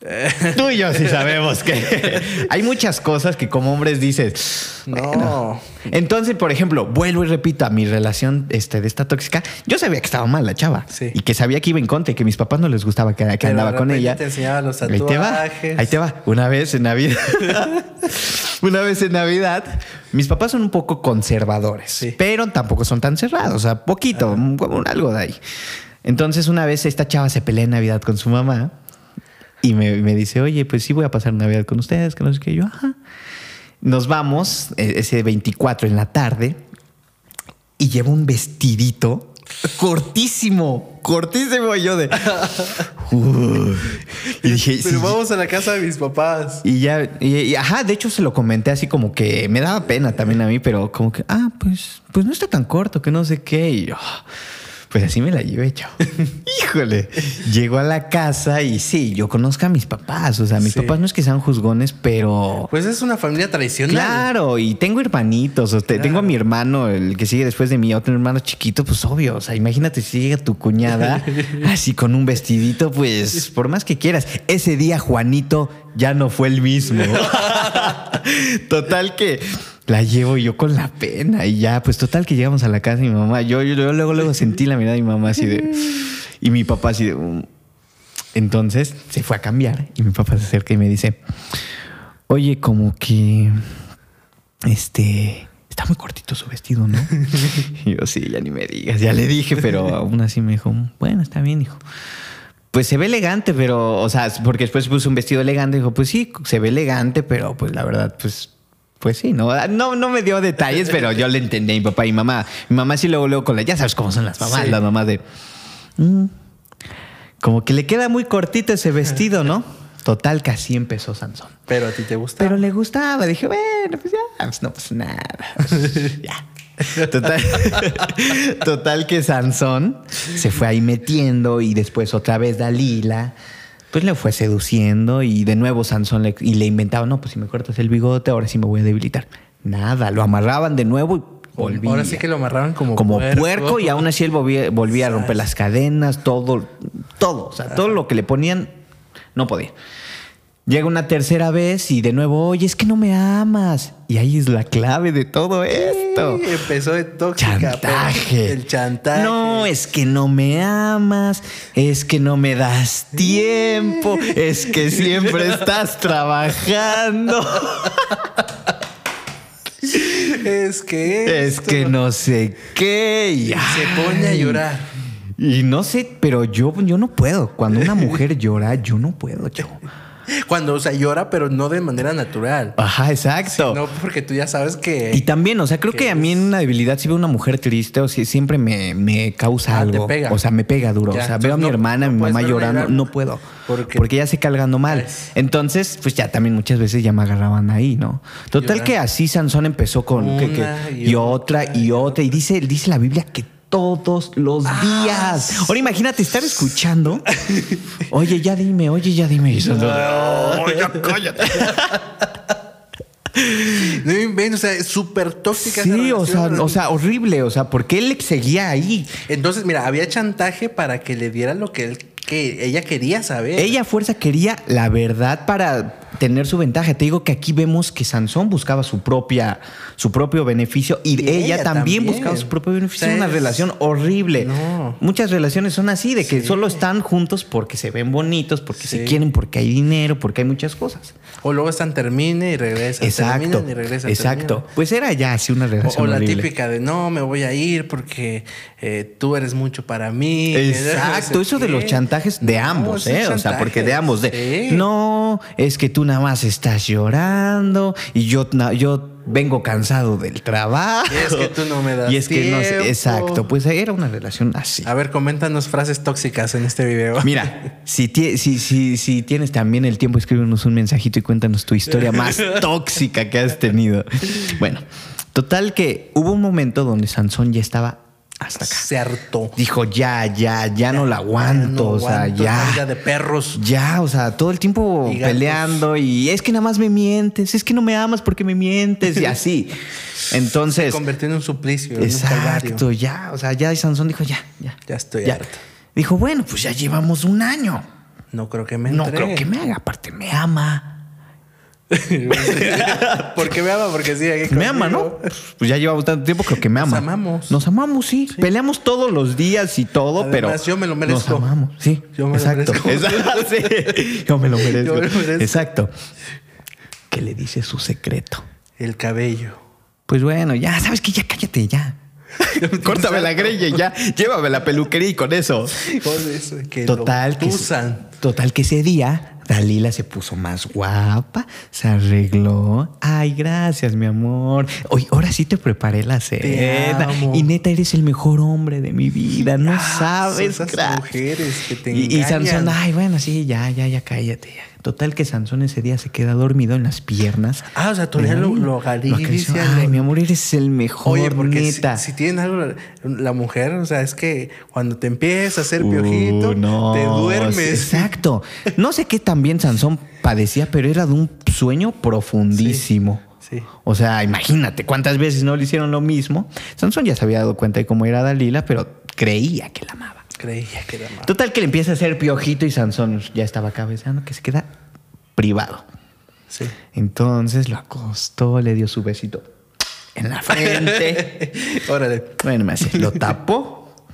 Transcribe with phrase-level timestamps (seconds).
[0.57, 4.83] Tú y yo sí sabemos que hay muchas cosas que como hombres dices.
[4.85, 5.01] No.
[5.01, 5.61] bueno.
[5.91, 9.43] Entonces, por ejemplo, vuelvo y repito a mi relación este, de esta tóxica.
[9.65, 10.85] Yo sabía que estaba mal la chava.
[10.89, 11.11] Sí.
[11.13, 13.23] Y que sabía que iba en contra y que mis papás no les gustaba que,
[13.23, 14.15] andaba con ella.
[14.17, 15.29] te enseñaba los Ahí te va.
[15.31, 15.79] tatuajes.
[15.79, 16.15] Ahí te va.
[16.25, 17.17] Una vez en Navidad.
[18.61, 19.63] Una vez en Navidad.
[20.11, 22.13] Mis papás son un poco conservadores, Sí.
[22.17, 23.53] pero tampoco son tan cerrados.
[23.55, 25.35] O sea, poquito, como un algo de ahí.
[26.03, 28.71] Entonces, una vez esta chava se pelea en Navidad con su mamá
[29.63, 32.33] y me, me dice, oye, pues sí voy a pasar Navidad con ustedes, que no
[32.33, 32.51] sé qué.
[32.51, 32.95] Y yo, ajá.
[33.81, 36.55] Nos vamos eh, ese 24 en la tarde
[37.77, 39.33] y llevo un vestidito
[39.77, 41.75] cortísimo, cortísimo.
[41.75, 42.09] Y yo de.
[44.41, 46.61] Y dije, Pero sí, vamos a la casa de mis papás.
[46.63, 49.85] y ya, y, y, ajá, de hecho se lo comenté así como que me daba
[49.85, 53.11] pena también a mí, pero como que, ah, pues, pues no está tan corto, que
[53.11, 53.69] no sé qué.
[53.69, 53.95] Y yo,
[54.93, 55.89] pues así me la llevé, chao.
[56.63, 57.09] Híjole.
[57.51, 60.39] Llego a la casa y sí, yo conozco a mis papás.
[60.39, 60.79] O sea, mis Sí.
[60.81, 62.67] papás no es que sean juzgones, pero.
[62.69, 63.95] Pues es una familia tradicional.
[63.95, 67.77] Claro, y tengo hermanitos, o te- tengo a mi hermano, el que sigue después de
[67.79, 71.23] mí, otro hermano chiquito, pues obvio, o sea, imagínate si llega tu cuñada
[71.67, 76.47] así con un vestidito, pues por más que quieras, ese día Juanito ya no fue
[76.49, 77.03] el mismo.
[78.69, 79.39] total que
[79.87, 82.97] la llevo yo con la pena y ya, pues total que llegamos a la casa
[82.97, 85.45] de mi mamá, yo, yo, yo luego, luego sentí la mirada de mi mamá así
[85.45, 85.71] de,
[86.41, 87.15] y mi papá así de...
[87.15, 87.43] "Mm".
[88.35, 91.19] Entonces se fue a cambiar y mi papá se acerca y me dice,
[92.27, 93.51] oye, como que,
[94.65, 96.97] este, está muy cortito su vestido, ¿no?
[97.85, 100.73] y yo, sí, ya ni me digas, ya le dije, pero aún así me dijo,
[100.99, 101.77] bueno, está bien, hijo.
[102.71, 106.09] Pues se ve elegante, pero, o sea, porque después puso un vestido elegante, dijo, pues
[106.09, 108.52] sí, se ve elegante, pero pues la verdad, pues
[109.03, 112.05] pues sí, no, no, no me dio detalles, pero yo le entendí a mi papá
[112.05, 112.45] y mamá.
[112.69, 114.71] Mi mamá sí luego, luego con la, ya sabes cómo son las mamás, Sí.
[114.71, 115.19] las mamás de,
[115.97, 116.25] "Mm,
[117.41, 119.65] como que le queda muy cortito ese vestido, ¿no?
[120.05, 121.49] Total que así empezó Sansón.
[121.65, 122.37] Pero a ti te gusta.
[122.43, 123.25] Pero le gustaba.
[123.25, 125.21] Dije, bueno, pues ya, pues no pasa nada.
[126.23, 126.45] ya.
[127.11, 127.41] Total,
[128.65, 133.33] total que Sansón se fue ahí metiendo y después otra vez Dalila,
[133.93, 137.39] pues le fue seduciendo y de nuevo Sansón le, y le inventaba, no, pues si
[137.39, 139.27] me cortas el bigote, ahora sí me voy a debilitar.
[139.63, 141.21] Nada, lo amarraban de nuevo y
[141.55, 141.91] volvía.
[141.91, 143.79] Ahora sí que lo amarraban como, como puerco.
[143.79, 146.67] y aún así él volvía, volvía a romper las cadenas, todo,
[147.19, 148.67] todo, o sea, todo lo que le ponían,
[149.35, 149.69] no podía.
[150.65, 153.91] Llega una tercera vez y de nuevo, oye, es que no me amas.
[154.07, 156.37] Y ahí es la clave de todo esto.
[156.37, 157.59] Sí, empezó de tóxica.
[157.59, 158.53] Chantaje.
[158.53, 159.23] El chantaje.
[159.23, 161.43] No, es que no me amas,
[161.75, 167.45] es que no me das tiempo, es que siempre estás trabajando,
[170.45, 171.45] Es que.
[171.45, 173.33] es que no sé qué.
[173.35, 174.79] Y, Se pone a llorar.
[175.37, 177.49] Y no sé, pero yo, yo no puedo.
[177.49, 179.77] Cuando una mujer llora, yo no puedo, chavo.
[180.47, 182.73] Cuando, o sea, llora, pero no de manera natural.
[182.77, 183.73] Ajá, exacto.
[183.75, 185.11] No, porque tú ya sabes que.
[185.15, 187.27] Y también, o sea, creo que que a mí en una debilidad, si veo una
[187.27, 190.07] mujer triste, o si siempre me, me causa Ah, te algo.
[190.07, 190.31] pega.
[190.33, 191.13] O sea, me pega duro.
[191.13, 193.39] Ya, o sea, veo a mi no- hermana, a no mi mamá llorando, no puedo.
[193.67, 195.05] Porque- Porque ya se cargando mal.
[195.35, 198.21] Entonces, pues ya también muchas veces ya me agarraban ahí, ¿no?
[198.49, 202.23] Total que así Sansón empezó con que- que- Una y, y otra y otra.
[202.23, 205.61] Y dice, dice la Biblia que todos los Ah, días.
[205.67, 207.23] Ahora imagínate estar escuchando.
[208.11, 209.57] Oye, ya dime, oye, ya dime.
[209.67, 211.41] "Oh, ya cállate".
[214.05, 215.81] No o sea, es súper tóxica.
[215.81, 216.59] Sí, o sea, relación.
[216.59, 219.07] o sea, horrible, o sea, porque él seguía ahí.
[219.27, 221.97] Entonces, mira, había chantaje para que le diera lo que él
[222.33, 223.59] que ella quería saber.
[223.59, 226.93] Ella a fuerza quería la verdad para tener su ventaja.
[226.93, 229.59] Te digo que aquí vemos que Sansón buscaba su propia,
[229.95, 233.07] su propio beneficio y, Y ella, ella también, buscaba su propio beneficio.
[233.07, 234.45] O sea, una es- relación horrible.
[234.45, 234.95] No.
[234.99, 236.47] Muchas relaciones son así, de que Sí.
[236.47, 240.47] solo están juntos porque se ven bonitos, porque se quieren, porque hay dinero, porque hay
[240.47, 241.13] muchas cosas.
[241.41, 243.05] O luego están termine y regresan.
[243.07, 243.39] Exacto.
[243.49, 244.09] terminan y regresan.
[244.11, 244.65] Exacto.
[244.75, 246.35] Pues era ya así una O, relación o la horrible.
[246.43, 248.45] típica de no, me voy a ir porque
[248.81, 250.55] eh, tú eres mucho para mí.
[250.55, 253.27] Exacto, eso de los chantajes de No, ambos, ¿eh?
[253.27, 254.75] O sea, porque de ambos, de Sí.
[254.75, 261.07] no, es que tú nada más estás llorando y yo, yo vengo cansado del trabajo.
[261.13, 263.93] Y es que tú no me das Y es que no sé, exacto, pues era
[263.93, 264.83] una relación así.
[264.85, 267.21] A ver, coméntanos frases tóxicas en este video.
[267.23, 271.65] Mira, si, tie- si, si, si tienes también el tiempo, escríbenos un mensajito y cuéntanos
[271.65, 274.03] tu historia más tóxica que has tenido.
[274.59, 274.81] Bueno,
[275.31, 277.99] total que hubo un momento donde Sansón ya estaba
[278.45, 278.75] hasta acá.
[278.75, 279.51] Se hartó.
[279.57, 282.85] Dijo, ya, ya, ya no la aguanto, no o sea, aguanto ya.
[282.85, 283.59] de perros.
[283.61, 287.55] Ya, o sea, todo el tiempo Y peleando y es que nada más me mientes,
[287.55, 289.69] es que no me amas porque me mientes y así.
[290.15, 294.39] Se Entonces, convirtió en un suplicio, un exacto, ya, o sea, ya Sansón dijo, ya,
[294.59, 294.75] ya.
[294.87, 295.57] Ya estoy harto.
[295.95, 297.83] Dijo, bueno, pues ya llevamos un año.
[298.31, 299.23] No creo que me No entre.
[299.23, 300.92] creo que me haga, aparte me ama.
[303.35, 303.89] ¿Por qué me ama?
[303.91, 305.19] Porque sí, aquí Me ama, ¿no?
[305.57, 306.97] Pues ya llevamos tanto tiempo, creo que me Nos ama.
[306.97, 307.51] amamos.
[307.51, 308.27] Nos amamos, sí.
[308.39, 310.65] Peleamos todos los días y todo, Además, pero.
[310.65, 311.31] yo me lo merezco.
[311.39, 312.01] Nos amamos, sí.
[312.17, 312.73] Yo me lo exacto.
[312.73, 312.89] merezco.
[313.09, 314.25] Exacto, sí.
[314.27, 314.95] Yo me lo merezco.
[314.95, 315.43] Yo me lo merezco.
[315.43, 315.89] Exacto.
[317.09, 318.43] ¿Qué le dice su secreto?
[318.77, 319.59] El cabello.
[320.05, 321.11] Pues bueno, ya, ¿sabes qué?
[321.11, 321.95] Ya cállate, ya.
[322.83, 323.93] Córtame la greña y ya.
[324.15, 325.67] Llévame la peluquería y con eso.
[326.03, 328.09] Con eso, que Total lo que, usan.
[328.19, 332.97] total que ese día Dalila se puso más guapa, se arregló.
[333.01, 334.65] Ay, gracias, mi amor.
[334.89, 337.07] Hoy, ahora sí te preparé la cena.
[337.33, 339.57] Y neta, eres el mejor hombre de mi vida.
[339.57, 344.01] No Ah, sabes, esas mujeres que te Y, y ay, bueno, sí, ya, ya, ya,
[344.01, 344.49] cállate.
[344.49, 344.72] ya.
[344.83, 347.63] Total que Sansón ese día se queda dormido en las piernas.
[347.73, 351.59] Ah, o sea, todavía lo, lo acaricia, Ay, mi amor, eres el mejor, Oye, porque
[351.71, 351.95] si, neta.
[351.95, 356.49] si tienen algo, la, mujer, o sea, es que cuando te empieza a hacer piojito,
[356.49, 357.57] Uh, no, te duermes.
[357.59, 358.43] Exacto.
[358.75, 363.21] No sé qué también Sansón padecía, pero era de un sueño profundísimo.
[363.39, 363.63] Sí, sí.
[363.85, 366.49] O sea, imagínate cuántas veces no le hicieron lo mismo.
[366.75, 370.22] Sansón ya se había dado cuenta de cómo era Dalila, pero creía que la amaba.
[370.43, 371.21] Creía que era malo.
[371.25, 374.65] Total que le empieza a hacer piojito y Sansón ya estaba cabeceando, que se queda
[375.35, 375.85] privado.
[376.49, 376.65] Sí.
[376.93, 379.41] Entonces lo acostó, le dio su besito
[380.15, 381.53] en la frente.
[381.87, 384.05] Órale, bueno, me hace, lo tapó.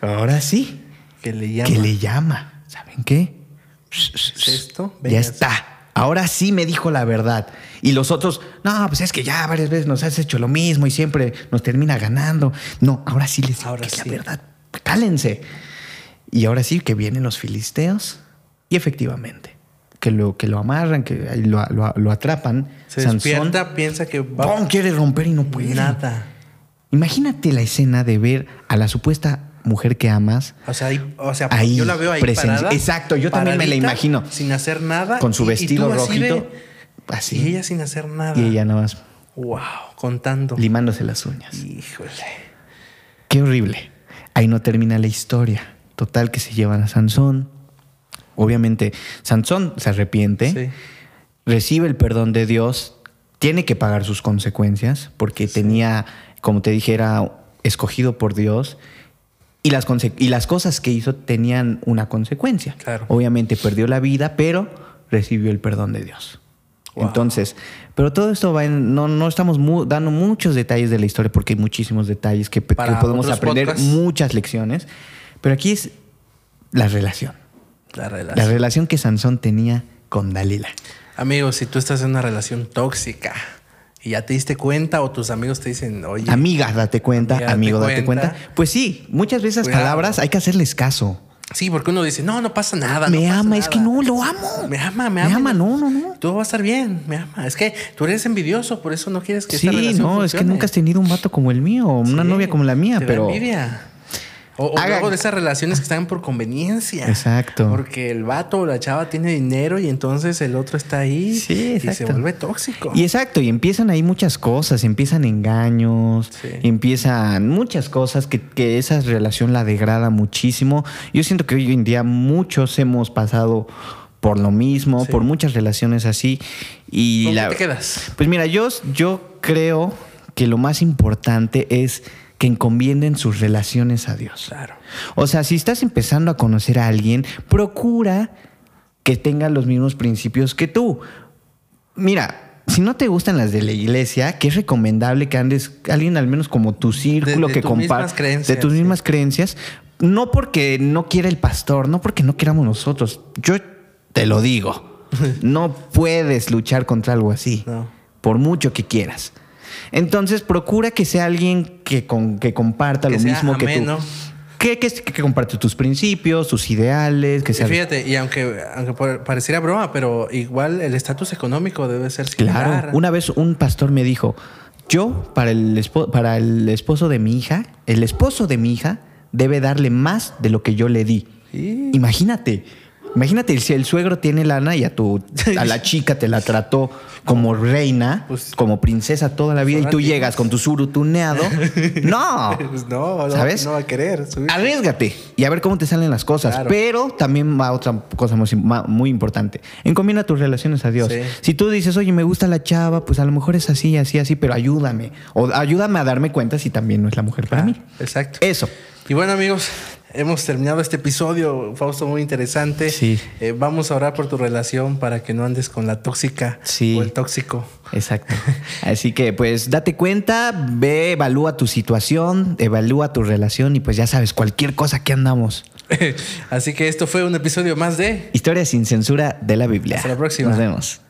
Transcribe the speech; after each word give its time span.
Ahora 0.00 0.40
sí, 0.40 0.80
que 1.20 1.34
le 1.34 1.52
llama. 1.52 1.68
que 1.70 1.78
le 1.78 1.98
llama. 1.98 2.62
¿Saben 2.66 3.04
qué? 3.04 3.34
¿Es 3.92 4.48
esto? 4.48 4.94
Ya 4.96 5.02
Véngase. 5.02 5.30
está. 5.32 5.64
Ahora 5.92 6.28
sí 6.28 6.50
me 6.50 6.64
dijo 6.64 6.90
la 6.90 7.04
verdad. 7.04 7.48
Y 7.82 7.92
los 7.92 8.10
otros, 8.10 8.40
no, 8.64 8.86
pues 8.88 9.02
es 9.02 9.12
que 9.12 9.22
ya 9.22 9.46
varias 9.46 9.68
veces 9.68 9.86
nos 9.86 10.02
has 10.02 10.18
hecho 10.18 10.38
lo 10.38 10.48
mismo 10.48 10.86
y 10.86 10.90
siempre 10.90 11.34
nos 11.50 11.62
termina 11.62 11.98
ganando. 11.98 12.54
No, 12.80 13.02
ahora 13.06 13.26
sí 13.28 13.42
les 13.42 13.58
digo 13.58 13.68
Ahora 13.68 13.82
que 13.82 13.88
es 13.88 13.92
sí. 13.94 14.08
la 14.08 14.16
verdad. 14.16 14.40
Cálense. 14.82 15.40
Y 16.30 16.44
ahora 16.44 16.62
sí 16.62 16.80
que 16.80 16.94
vienen 16.94 17.22
los 17.22 17.38
filisteos 17.38 18.20
y 18.68 18.76
efectivamente, 18.76 19.56
que 20.00 20.10
lo, 20.10 20.36
que 20.36 20.46
lo 20.46 20.58
amarran, 20.58 21.02
que 21.04 21.14
lo, 21.44 21.64
lo- 21.70 21.94
lo 21.96 22.10
atrapan. 22.12 22.68
Se 22.86 23.00
Sansón, 23.02 23.14
despierta, 23.18 23.74
piensa 23.74 24.06
que 24.06 24.20
va 24.20 24.56
¡pum! 24.56 24.66
quiere 24.66 24.90
romper 24.92 25.26
y 25.26 25.30
no 25.32 25.44
puede. 25.44 25.74
nada. 25.74 26.26
Imagínate 26.90 27.52
la 27.52 27.60
escena 27.62 28.04
de 28.04 28.18
ver 28.18 28.46
a 28.68 28.76
la 28.76 28.88
supuesta 28.88 29.44
mujer 29.64 29.98
que 29.98 30.08
amas 30.08 30.54
O 30.66 30.72
sea, 30.72 30.86
ahí- 30.86 31.14
o 31.18 31.34
sea 31.34 31.48
Ahí, 31.50 31.76
yo 31.76 31.84
la 31.84 31.96
veo 31.96 32.12
ahí 32.12 32.22
parada, 32.22 32.70
Exacto, 32.72 33.16
yo 33.16 33.30
también 33.30 33.58
me 33.58 33.66
la 33.66 33.74
imagino. 33.74 34.22
Sin 34.30 34.52
hacer 34.52 34.80
nada. 34.80 35.18
con 35.18 35.34
su 35.34 35.42
y- 35.42 35.46
y 35.46 35.48
vestido 35.48 35.92
así 35.92 35.98
rojito. 36.18 36.34
de- 36.36 36.48
así. 37.14 37.36
Y 37.42 37.48
ella 37.48 37.62
sin 37.62 37.80
hacer 37.82 38.06
nada. 38.06 38.38
Y 38.38 38.44
ella 38.46 38.64
nada 38.64 38.82
más 38.82 38.96
Wow, 39.36 39.60
contando. 39.96 40.56
limándose 40.56 41.04
las 41.04 41.24
uñas. 41.26 41.54
Híjole. 41.54 42.10
Qué 43.28 43.42
horrible. 43.42 43.92
Ahí 44.34 44.48
no 44.48 44.60
termina 44.62 44.98
la 44.98 45.06
historia. 45.06 45.74
Total 45.96 46.30
que 46.30 46.40
se 46.40 46.52
llevan 46.54 46.82
a 46.82 46.88
Sansón. 46.88 47.48
Obviamente, 48.36 48.92
Sansón 49.22 49.74
se 49.78 49.90
arrepiente, 49.90 50.52
Sí. 50.52 50.70
recibe 51.44 51.88
el 51.88 51.96
perdón 51.96 52.32
de 52.32 52.46
Dios, 52.46 52.94
tiene 53.40 53.64
que 53.64 53.74
pagar 53.76 54.04
sus 54.04 54.22
consecuencias 54.22 55.10
porque 55.16 55.48
tenía, 55.48 56.06
como 56.40 56.62
te 56.62 56.70
dije, 56.70 56.94
era 56.94 57.32
escogido 57.64 58.16
por 58.18 58.34
Dios 58.34 58.78
y 59.64 59.70
las, 59.70 59.86
y 60.18 60.28
las 60.28 60.46
cosas 60.46 60.80
que 60.80 60.92
hizo 60.92 61.14
tenían 61.16 61.80
una 61.84 62.08
consecuencia. 62.08 62.76
Claro. 62.78 63.06
Obviamente 63.08 63.56
perdió 63.56 63.86
la 63.88 63.98
vida, 64.00 64.36
pero 64.36 64.68
recibió 65.10 65.50
el 65.50 65.58
perdón 65.58 65.92
de 65.92 66.04
Dios. 66.04 66.40
Wow. 66.98 67.06
Entonces, 67.08 67.56
pero 67.94 68.12
todo 68.12 68.30
esto 68.30 68.52
va 68.52 68.64
en, 68.64 68.94
no, 68.94 69.08
no 69.08 69.26
estamos 69.28 69.58
mu- 69.58 69.84
dando 69.84 70.10
muchos 70.10 70.54
detalles 70.54 70.90
de 70.90 70.98
la 70.98 71.06
historia 71.06 71.30
porque 71.32 71.54
hay 71.54 71.58
muchísimos 71.58 72.06
detalles 72.06 72.50
que, 72.50 72.60
podemos 72.62 73.28
aprender 73.30 73.66
podcasts. 73.66 73.88
muchas 73.88 74.34
lecciones. 74.34 74.86
Pero 75.40 75.54
aquí 75.54 75.72
es 75.72 75.90
la 76.72 76.88
relación. 76.88 77.32
La 77.94 78.04
La 78.04 78.08
relación. 78.10 78.48
relación 78.50 78.86
que 78.86 78.98
Sansón 78.98 79.38
tenía 79.38 79.84
con 80.08 80.32
Dalila. 80.32 80.68
Amigos, 81.16 81.56
si 81.56 81.66
tú 81.66 81.78
estás 81.78 82.02
en 82.02 82.10
una 82.10 82.22
relación 82.22 82.66
tóxica 82.66 83.34
y 84.02 84.10
ya 84.10 84.22
te 84.26 84.34
diste 84.34 84.54
cuenta 84.56 85.00
o 85.02 85.10
tus 85.10 85.30
amigos 85.30 85.58
te 85.60 85.70
dicen, 85.70 86.04
oye, 86.04 86.30
Amiga, 86.30 86.72
date 86.72 87.02
cuenta, 87.02 87.36
Amiga, 87.36 87.52
amigo, 87.52 87.80
date 87.80 88.04
cuenta. 88.04 88.30
cuenta. 88.30 88.48
Pues 88.54 88.70
sí, 88.70 89.06
muchas 89.08 89.42
veces 89.42 89.64
Cuidado. 89.64 89.82
palabras 89.84 90.18
hay 90.18 90.28
que 90.28 90.38
hacerles 90.38 90.74
caso. 90.74 91.20
Sí, 91.54 91.70
porque 91.70 91.90
uno 91.90 92.02
dice, 92.02 92.22
no, 92.22 92.40
no 92.40 92.52
pasa 92.54 92.76
nada. 92.76 93.08
me 93.08 93.18
no 93.18 93.28
pasa 93.28 93.38
ama, 93.40 93.56
es 93.56 93.64
nada". 93.66 93.70
que 93.70 93.78
no, 93.80 94.02
lo 94.02 94.22
amo. 94.22 94.68
Me 94.68 94.78
ama, 94.78 95.04
me 95.10 95.10
Me 95.10 95.22
ama. 95.22 95.36
ama, 95.36 95.52
no, 95.54 95.76
no, 95.76 95.90
no. 95.90 96.14
Todo 96.18 96.34
va 96.34 96.40
a 96.40 96.42
estar 96.42 96.62
bien, 96.62 97.02
me 97.06 97.16
ama. 97.16 97.46
Es 97.46 97.56
que 97.56 97.74
tú 97.96 98.04
eres 98.04 98.24
envidioso, 98.26 98.80
por 98.82 98.92
eso 98.92 99.10
no 99.10 99.22
quieres 99.22 99.46
que 99.46 99.56
esta 99.56 99.70
Sí, 99.70 99.76
relación 99.76 99.98
no, 100.02 100.24
es 100.24 100.34
que 100.34 100.44
nunca 100.44 100.66
has 100.66 100.72
tenido 100.72 101.00
un 101.00 101.08
vato 101.08 101.30
como 101.30 101.50
el 101.50 101.60
mío, 101.62 101.86
una 101.88 102.22
Sí, 102.22 102.28
novia 102.28 102.48
como 102.48 102.64
la 102.64 102.74
mía, 102.74 102.98
te 102.98 103.04
da 103.04 103.08
pero 103.08 103.26
envidia. 103.28 103.80
O, 104.60 104.66
o 104.66 104.86
luego 104.88 105.08
de 105.08 105.14
esas 105.14 105.32
relaciones 105.32 105.78
que 105.78 105.84
están 105.84 106.06
por 106.06 106.20
conveniencia. 106.20 107.06
Exacto. 107.08 107.68
Porque 107.70 108.10
el 108.10 108.24
vato 108.24 108.58
o 108.58 108.66
la 108.66 108.80
chava 108.80 109.08
tiene 109.08 109.32
dinero 109.32 109.78
y 109.78 109.88
entonces 109.88 110.40
el 110.40 110.56
otro 110.56 110.76
está 110.76 110.98
ahí 110.98 111.36
Sí, 111.36 111.76
y 111.82 111.94
se 111.94 112.04
vuelve 112.04 112.32
tóxico. 112.32 112.90
Y 112.92 113.04
exacto, 113.04 113.40
y 113.40 113.48
empiezan 113.48 113.88
ahí 113.88 114.02
muchas 114.02 114.36
cosas, 114.36 114.82
empiezan 114.82 115.24
engaños, 115.24 116.28
Sí. 116.42 116.48
empiezan 116.64 117.48
muchas 117.48 117.88
cosas 117.88 118.26
que, 118.26 118.40
que 118.40 118.78
esa 118.78 119.00
relación 119.00 119.52
la 119.52 119.62
degrada 119.64 120.10
muchísimo. 120.10 120.84
Yo 121.14 121.22
siento 121.22 121.46
que 121.46 121.54
hoy 121.54 121.72
en 121.72 121.84
día 121.84 122.02
muchos 122.02 122.78
hemos 122.80 123.10
pasado 123.10 123.68
por 124.20 124.40
lo 124.40 124.50
mismo, 124.50 125.04
Sí. 125.04 125.12
por 125.12 125.22
muchas 125.22 125.54
relaciones 125.54 126.04
así. 126.04 126.40
Y 126.90 127.24
¿Con 127.26 127.34
qué 127.34 127.40
la, 127.40 127.48
te 127.50 127.56
quedas? 127.56 128.12
Pues 128.16 128.28
mira, 128.28 128.46
yo, 128.46 128.66
yo 128.92 129.38
creo 129.40 129.94
que 130.34 130.48
lo 130.48 130.58
más 130.58 130.82
importante 130.82 131.68
es 131.70 132.02
que 132.38 132.46
encomienden 132.46 133.16
sus 133.16 133.40
relaciones 133.40 134.08
a 134.08 134.16
Dios. 134.16 134.46
Claro. 134.48 134.74
O 135.16 135.26
sea, 135.26 135.44
si 135.44 135.56
estás 135.56 135.82
empezando 135.82 136.30
a 136.30 136.36
conocer 136.36 136.78
a 136.78 136.86
alguien, 136.86 137.26
procura 137.48 138.30
que 139.02 139.16
tenga 139.16 139.48
los 139.48 139.66
mismos 139.66 139.96
principios 139.96 140.54
que 140.54 140.68
tú. 140.68 141.00
Mira, 141.96 142.62
si 142.68 142.80
no 142.80 142.94
te 142.94 143.08
gustan 143.08 143.36
las 143.36 143.50
de 143.50 143.62
la 143.62 143.72
iglesia, 143.72 144.38
que 144.38 144.48
es 144.48 144.54
recomendable 144.54 145.28
que 145.28 145.38
andes 145.38 145.78
alguien 145.90 146.16
al 146.16 146.28
menos 146.28 146.48
como 146.48 146.74
tu 146.74 146.92
círculo 146.92 147.48
de 147.48 147.54
que 147.54 147.62
tus 147.62 147.70
mismas 147.76 147.88
comparte 147.88 148.16
creencias, 148.16 148.48
de 148.48 148.56
tus 148.56 148.72
sí. 148.72 148.78
mismas 148.78 149.02
creencias, 149.02 149.56
no 149.98 150.30
porque 150.30 150.78
no 150.80 151.08
quiera 151.08 151.28
el 151.28 151.38
pastor, 151.38 151.88
no 151.88 152.00
porque 152.00 152.22
no 152.22 152.36
queramos 152.36 152.64
nosotros. 152.64 153.20
Yo 153.36 153.56
te 154.12 154.26
lo 154.26 154.40
digo. 154.40 154.86
No 155.42 155.72
puedes 155.72 156.50
luchar 156.50 156.84
contra 156.84 157.14
algo 157.14 157.32
así. 157.32 157.64
No. 157.66 157.88
Por 158.20 158.36
mucho 158.36 158.74
que 158.74 158.84
quieras. 158.84 159.32
Entonces, 159.92 160.42
procura 160.42 160.90
que 160.90 161.04
sea 161.04 161.24
alguien 161.26 161.80
que, 161.84 162.06
con, 162.06 162.38
que 162.38 162.54
comparta 162.54 163.08
Que 163.08 163.14
lo 163.16 163.20
mismo 163.22 163.56
que 163.58 163.78
tú. 163.80 163.96
Que, 164.58 164.78
que, 164.80 164.88
que 164.90 165.22
comparte 165.22 165.56
tus 165.56 165.76
principios, 165.76 166.48
tus 166.48 166.68
ideales, 166.70 167.44
que 167.44 167.52
Y 167.52 167.54
sea... 167.54 167.68
fíjate, 167.68 168.08
y 168.08 168.16
aunque, 168.16 168.60
aunque 168.74 168.92
pareciera 169.24 169.60
broma, 169.60 169.92
pero 169.92 170.26
igual 170.32 170.80
el 170.80 170.94
estatus 170.94 171.32
económico 171.32 171.86
debe 171.86 172.10
ser 172.10 172.26
similar. 172.28 172.64
Claro. 172.66 172.90
Una 172.92 173.10
vez 173.10 173.30
un 173.30 173.54
pastor 173.54 173.92
me 173.92 174.02
dijo, 174.02 174.34
yo 174.88 175.30
para 175.32 175.52
el, 175.52 175.78
espo- 175.78 176.10
para 176.10 176.36
el 176.38 176.68
esposo 176.70 177.08
de 177.08 177.20
mi 177.20 177.38
hija, 177.38 177.66
el 177.86 178.02
esposo 178.02 178.48
de 178.48 178.56
mi 178.56 178.72
hija 178.72 178.98
debe 179.30 179.60
darle 179.60 179.90
más 179.90 180.34
de 180.40 180.50
lo 180.50 180.64
que 180.64 180.74
yo 180.74 180.88
le 180.88 181.04
di. 181.04 181.28
Sí. 181.52 181.90
Imagínate. 181.94 182.64
Imagínate 183.16 183.58
si 183.60 183.72
el 183.72 183.84
suegro 183.84 184.18
tiene 184.18 184.44
lana 184.44 184.76
y 184.76 184.84
a 184.84 184.94
tu 184.94 185.22
a 185.58 185.64
la 185.64 185.82
chica 185.82 186.18
te 186.18 186.28
la 186.28 186.40
trató 186.40 186.90
como 187.24 187.54
reina, 187.54 188.24
Pues- 188.28 188.52
como 188.56 188.80
princesa 188.80 189.36
toda 189.36 189.54
la 189.54 189.64
vida 189.64 189.80
y 189.80 189.86
tú 189.90 190.00
llegas 190.00 190.34
con 190.36 190.48
tu 190.50 190.58
suru 190.58 190.86
tuneado. 190.88 191.42
No. 192.02 192.56
Pues 192.70 192.86
no, 192.88 193.26
no, 193.28 193.30
¿Sabes? 193.30 193.64
no 193.64 193.72
va 193.72 193.78
a 193.78 193.86
querer. 193.86 194.26
subir. 194.30 194.50
Arriesgate 194.50 195.14
y 195.36 195.44
a 195.44 195.50
ver 195.50 195.60
cómo 195.60 195.76
te 195.78 195.86
salen 195.86 196.10
las 196.10 196.24
cosas. 196.24 196.54
Claro. 196.54 196.68
Pero 196.70 197.08
también 197.18 197.60
va 197.60 197.72
otra 197.72 197.92
cosa 198.16 198.36
muy, 198.36 198.48
muy 198.86 199.10
importante. 199.10 199.60
Encomienda 199.84 200.24
tus 200.24 200.38
relaciones 200.38 200.84
a 200.84 200.90
Dios. 200.90 201.08
Sí. 201.12 201.20
Si 201.40 201.54
tú 201.54 201.70
dices, 201.70 201.96
oye, 201.96 202.12
me 202.12 202.22
gusta 202.22 202.46
la 202.46 202.62
chava, 202.62 203.04
pues 203.04 203.18
a 203.18 203.24
lo 203.24 203.32
mejor 203.32 203.56
es 203.56 203.68
así, 203.70 203.96
así, 203.96 204.18
así, 204.18 204.36
pero 204.36 204.54
ayúdame. 204.54 205.12
O 205.34 205.48
ayúdame 205.52 205.98
a 205.98 206.04
darme 206.04 206.32
cuenta 206.32 206.58
si 206.58 206.70
también 206.70 207.02
no 207.02 207.08
es 207.08 207.16
la 207.16 207.22
mujer 207.22 207.46
para 207.46 207.62
Ah, 207.62 207.64
mí. 207.66 207.74
Exacto. 208.00 208.38
Eso. 208.42 208.68
Y 209.08 209.14
bueno, 209.14 209.32
amigos, 209.32 209.68
hemos 210.14 210.44
terminado 210.44 210.80
este 210.80 210.96
episodio, 210.96 211.74
Fausto, 211.76 212.06
muy 212.06 212.22
interesante. 212.22 212.90
Sí. 212.90 213.18
Eh, 213.40 213.52
vamos 213.56 213.90
a 213.90 213.96
orar 213.96 214.14
por 214.14 214.28
tu 214.28 214.36
relación 214.36 214.98
para 214.98 215.22
que 215.22 215.34
no 215.34 215.44
andes 215.44 215.68
con 215.68 215.86
la 215.86 216.02
tóxica 216.02 216.58
Sí. 216.62 216.96
o 216.98 217.02
el 217.02 217.12
tóxico. 217.12 217.64
Exacto. 217.92 218.34
Así 218.82 219.12
que 219.12 219.32
pues 219.32 219.70
date 219.70 219.94
cuenta, 219.96 220.52
ve, 220.72 221.12
evalúa 221.12 221.56
tu 221.56 221.66
situación, 221.66 222.56
evalúa 222.58 223.12
tu 223.12 223.22
relación 223.22 223.76
y 223.76 223.80
pues 223.80 223.96
ya 223.96 224.06
sabes, 224.06 224.32
cualquier 224.32 224.74
cosa 224.74 225.02
que 225.02 225.12
andamos. 225.12 225.64
Así 226.50 226.74
que 226.74 226.88
esto 226.88 227.06
fue 227.06 227.24
un 227.24 227.34
episodio 227.34 227.74
más 227.76 227.96
de 227.96 228.28
Historia 228.32 228.64
sin 228.66 228.84
censura 228.84 229.38
de 229.40 229.56
la 229.56 229.66
Biblia. 229.66 229.96
Hasta 229.96 230.08
la 230.08 230.16
próxima. 230.16 230.50
Nos 230.50 230.58
vemos. 230.58 231.00